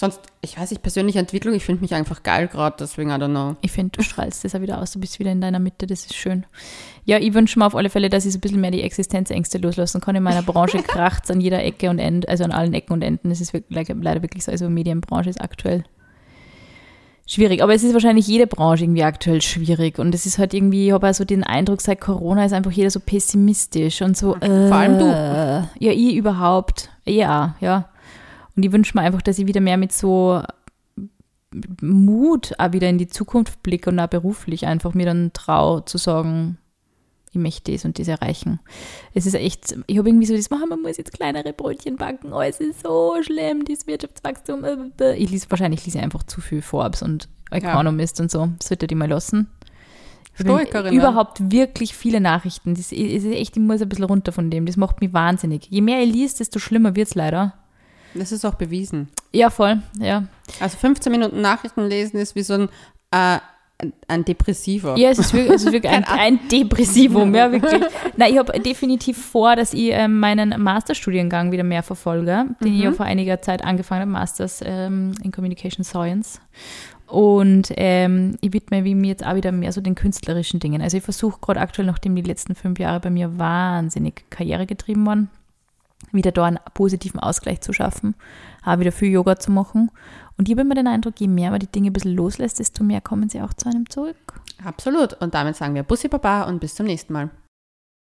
Sonst, 0.00 0.21
ich 0.43 0.57
weiß 0.57 0.71
nicht, 0.71 0.81
persönliche 0.81 1.19
Entwicklung, 1.19 1.55
ich 1.55 1.64
finde 1.64 1.83
mich 1.83 1.93
einfach 1.93 2.23
geil 2.23 2.47
gerade, 2.47 2.76
deswegen 2.78 3.11
I 3.11 3.14
don't 3.14 3.31
know. 3.31 3.57
Ich 3.62 3.73
finde, 3.73 3.97
du 3.97 4.05
strahlst 4.05 4.45
das 4.45 4.55
auch 4.55 4.61
wieder 4.61 4.81
aus, 4.81 4.93
du 4.93 5.00
bist 5.00 5.19
wieder 5.19 5.33
in 5.33 5.40
deiner 5.40 5.59
Mitte, 5.59 5.88
das 5.88 6.05
ist 6.05 6.14
schön. 6.14 6.47
Ja, 7.05 7.19
ich 7.19 7.35
wünsche 7.35 7.59
mir 7.59 7.67
auf 7.67 7.75
alle 7.75 7.90
Fälle, 7.90 8.09
dass 8.09 8.25
ich 8.25 8.33
so 8.33 8.38
ein 8.38 8.40
bisschen 8.40 8.61
mehr 8.61 8.71
die 8.71 8.85
Existenzängste 8.85 9.59
loslassen 9.59 10.00
kann. 10.00 10.14
In 10.14 10.23
meiner 10.23 10.43
Branche 10.43 10.78
kracht 10.85 11.28
an 11.33 11.40
jeder 11.40 11.64
Ecke 11.64 11.90
und 11.90 11.99
Ende, 11.99 12.28
also 12.28 12.45
an 12.45 12.52
allen 12.52 12.75
Ecken 12.75 12.93
und 12.93 13.02
Enden. 13.02 13.33
Es 13.33 13.40
ist 13.40 13.52
wirklich, 13.52 13.88
leider 13.88 14.23
wirklich 14.23 14.45
so, 14.45 14.52
also 14.52 14.71
Medienbranche 14.71 15.31
ist 15.31 15.40
aktuell 15.40 15.83
schwierig. 17.26 17.61
Aber 17.61 17.75
es 17.75 17.83
ist 17.83 17.93
wahrscheinlich 17.93 18.28
jede 18.28 18.47
Branche 18.47 18.85
irgendwie 18.85 19.02
aktuell 19.02 19.43
schwierig. 19.43 19.99
Und 19.99 20.14
es 20.14 20.26
ist 20.26 20.38
halt 20.38 20.55
irgendwie, 20.55 20.87
ich 20.87 20.93
habe 20.93 21.09
also 21.09 21.25
den 21.25 21.43
Eindruck, 21.43 21.81
seit 21.81 22.00
Corona 22.00 22.45
ist 22.45 22.52
einfach 22.52 22.71
jeder 22.71 22.90
so 22.90 23.00
pessimistisch 23.00 24.00
und 24.02 24.17
so. 24.17 24.37
Äh, 24.37 24.69
Vor 24.69 24.76
allem 24.76 25.00
du. 25.00 25.07
Ja, 25.81 25.90
ich 25.90 26.14
überhaupt. 26.14 26.88
Ja, 27.05 27.57
ja. 27.61 27.88
Und 28.58 28.64
ich 28.64 28.72
wünsche 28.72 28.96
mir 28.98 29.02
einfach, 29.04 29.22
dass 29.22 29.38
ich 29.38 29.46
wieder 29.46 29.60
mehr 29.60 29.76
mit 29.76 29.92
so 29.92 30.42
Mut 31.80 32.56
auch 32.58 32.72
wieder 32.72 32.88
in 32.88 32.98
die 32.98 33.06
Zukunft 33.06 33.62
blicke 33.62 33.88
und 33.88 34.00
auch 34.00 34.08
beruflich 34.08 34.66
einfach 34.66 34.94
mir 34.94 35.06
dann 35.06 35.30
trau 35.32 35.78
zu 35.78 35.96
sagen, 35.96 36.58
ich 37.30 37.38
möchte 37.38 37.70
das 37.70 37.84
und 37.84 38.00
das 38.00 38.08
erreichen. 38.08 38.58
Es 39.14 39.26
ist 39.26 39.34
echt, 39.34 39.76
ich 39.86 39.96
habe 39.96 40.08
irgendwie 40.08 40.26
so 40.26 40.34
das, 40.34 40.50
"Ah, 40.50 40.66
man 40.68 40.82
muss 40.82 40.96
jetzt 40.96 41.12
kleinere 41.12 41.52
Brötchen 41.52 41.94
backen, 41.94 42.32
oh, 42.32 42.40
es 42.40 42.58
ist 42.58 42.82
so 42.82 43.14
schlimm, 43.22 43.64
dieses 43.64 43.86
Wirtschaftswachstum. 43.86 44.64
äh, 44.64 44.72
äh, 44.72 45.12
äh." 45.12 45.16
Ich 45.18 45.30
lese, 45.30 45.46
wahrscheinlich 45.50 45.86
lese 45.86 46.00
einfach 46.00 46.24
zu 46.24 46.40
viel 46.40 46.60
Forbes 46.60 47.02
und 47.02 47.28
Economist 47.52 48.20
und 48.20 48.28
so. 48.28 48.48
Das 48.58 48.66
sollte 48.66 48.86
ich 48.86 48.94
mal 48.96 49.08
lassen. 49.08 49.46
Stoikerin, 50.34 50.92
Überhaupt 50.94 51.52
wirklich 51.52 51.94
viele 51.94 52.20
Nachrichten. 52.20 52.74
Das 52.74 52.90
ist 52.90 52.92
ist 52.92 53.24
echt, 53.24 53.56
ich 53.56 53.62
muss 53.62 53.80
ein 53.80 53.88
bisschen 53.88 54.06
runter 54.06 54.32
von 54.32 54.50
dem. 54.50 54.66
Das 54.66 54.76
macht 54.76 55.00
mich 55.00 55.12
wahnsinnig. 55.12 55.68
Je 55.70 55.80
mehr 55.80 56.02
ich 56.02 56.12
liest, 56.12 56.40
desto 56.40 56.58
schlimmer 56.58 56.96
wird 56.96 57.06
es 57.06 57.14
leider. 57.14 57.54
Das 58.14 58.32
ist 58.32 58.44
auch 58.44 58.54
bewiesen. 58.54 59.08
Ja, 59.32 59.50
voll, 59.50 59.82
ja. 59.98 60.24
Also 60.60 60.76
15 60.78 61.12
Minuten 61.12 61.40
Nachrichten 61.40 61.86
lesen 61.86 62.18
ist 62.18 62.34
wie 62.34 62.42
so 62.42 62.54
ein, 62.54 62.68
äh, 63.10 63.38
ein- 64.08 64.24
Depressiver. 64.24 64.96
Ja, 64.96 65.10
es 65.10 65.18
ist 65.18 65.32
wirklich, 65.32 65.54
es 65.54 65.64
ist 65.64 65.72
wirklich 65.72 65.92
ein, 65.92 66.04
ein 66.08 66.40
Depressivum, 66.48 67.34
ja, 67.34 67.52
wirklich. 67.52 67.80
Nein, 68.16 68.32
ich 68.32 68.38
habe 68.38 68.58
definitiv 68.58 69.16
vor, 69.24 69.54
dass 69.54 69.72
ich 69.72 69.90
ähm, 69.92 70.18
meinen 70.18 70.60
Masterstudiengang 70.60 71.52
wieder 71.52 71.62
mehr 71.62 71.82
verfolge, 71.84 72.46
den 72.60 72.74
ich 72.74 72.82
ja 72.82 72.92
vor 72.92 73.06
einiger 73.06 73.40
Zeit 73.40 73.62
angefangen 73.64 74.00
habe, 74.02 74.10
Masters 74.10 74.60
ähm, 74.64 75.12
in 75.22 75.30
Communication 75.30 75.84
Science. 75.84 76.40
Und 77.06 77.72
ähm, 77.76 78.36
ich 78.40 78.52
widme 78.52 78.82
mir 78.82 79.08
jetzt 79.08 79.24
auch 79.24 79.34
wieder 79.34 79.52
mehr 79.52 79.72
so 79.72 79.80
den 79.80 79.94
künstlerischen 79.94 80.60
Dingen. 80.60 80.82
Also 80.82 80.96
ich 80.98 81.02
versuche 81.02 81.38
gerade 81.40 81.60
aktuell, 81.60 81.86
nachdem 81.86 82.14
die 82.16 82.22
letzten 82.22 82.54
fünf 82.54 82.78
Jahre 82.78 83.00
bei 83.00 83.10
mir 83.10 83.38
wahnsinnig 83.38 84.24
karrieregetrieben 84.28 85.06
waren, 85.06 85.30
wieder 86.12 86.33
da 86.33 86.45
einen 86.45 86.59
positiven 86.75 87.21
Ausgleich 87.21 87.61
zu 87.61 87.73
schaffen, 87.73 88.14
auch 88.64 88.78
wieder 88.78 88.93
viel 88.93 89.11
Yoga 89.11 89.39
zu 89.39 89.50
machen. 89.50 89.91
Und 90.37 90.49
ich 90.49 90.52
habe 90.54 90.63
immer 90.63 90.75
den 90.75 90.87
Eindruck, 90.87 91.21
je 91.21 91.28
mehr 91.28 91.50
man 91.50 91.61
die 91.61 91.67
Dinge 91.67 91.91
ein 91.91 91.93
bisschen 91.93 92.15
loslässt, 92.15 92.58
desto 92.58 92.84
mehr 92.84 93.00
kommen 93.00 93.28
sie 93.28 93.41
auch 93.41 93.52
zu 93.54 93.69
einem 93.69 93.89
zurück. 93.91 94.41
Absolut. 94.65 95.15
Und 95.15 95.34
damit 95.34 95.56
sagen 95.56 95.75
wir 95.75 95.82
Bussi 95.82 96.08
Baba 96.08 96.45
und 96.45 96.61
bis 96.61 96.75
zum 96.75 96.87
nächsten 96.87 97.13
Mal. 97.13 97.30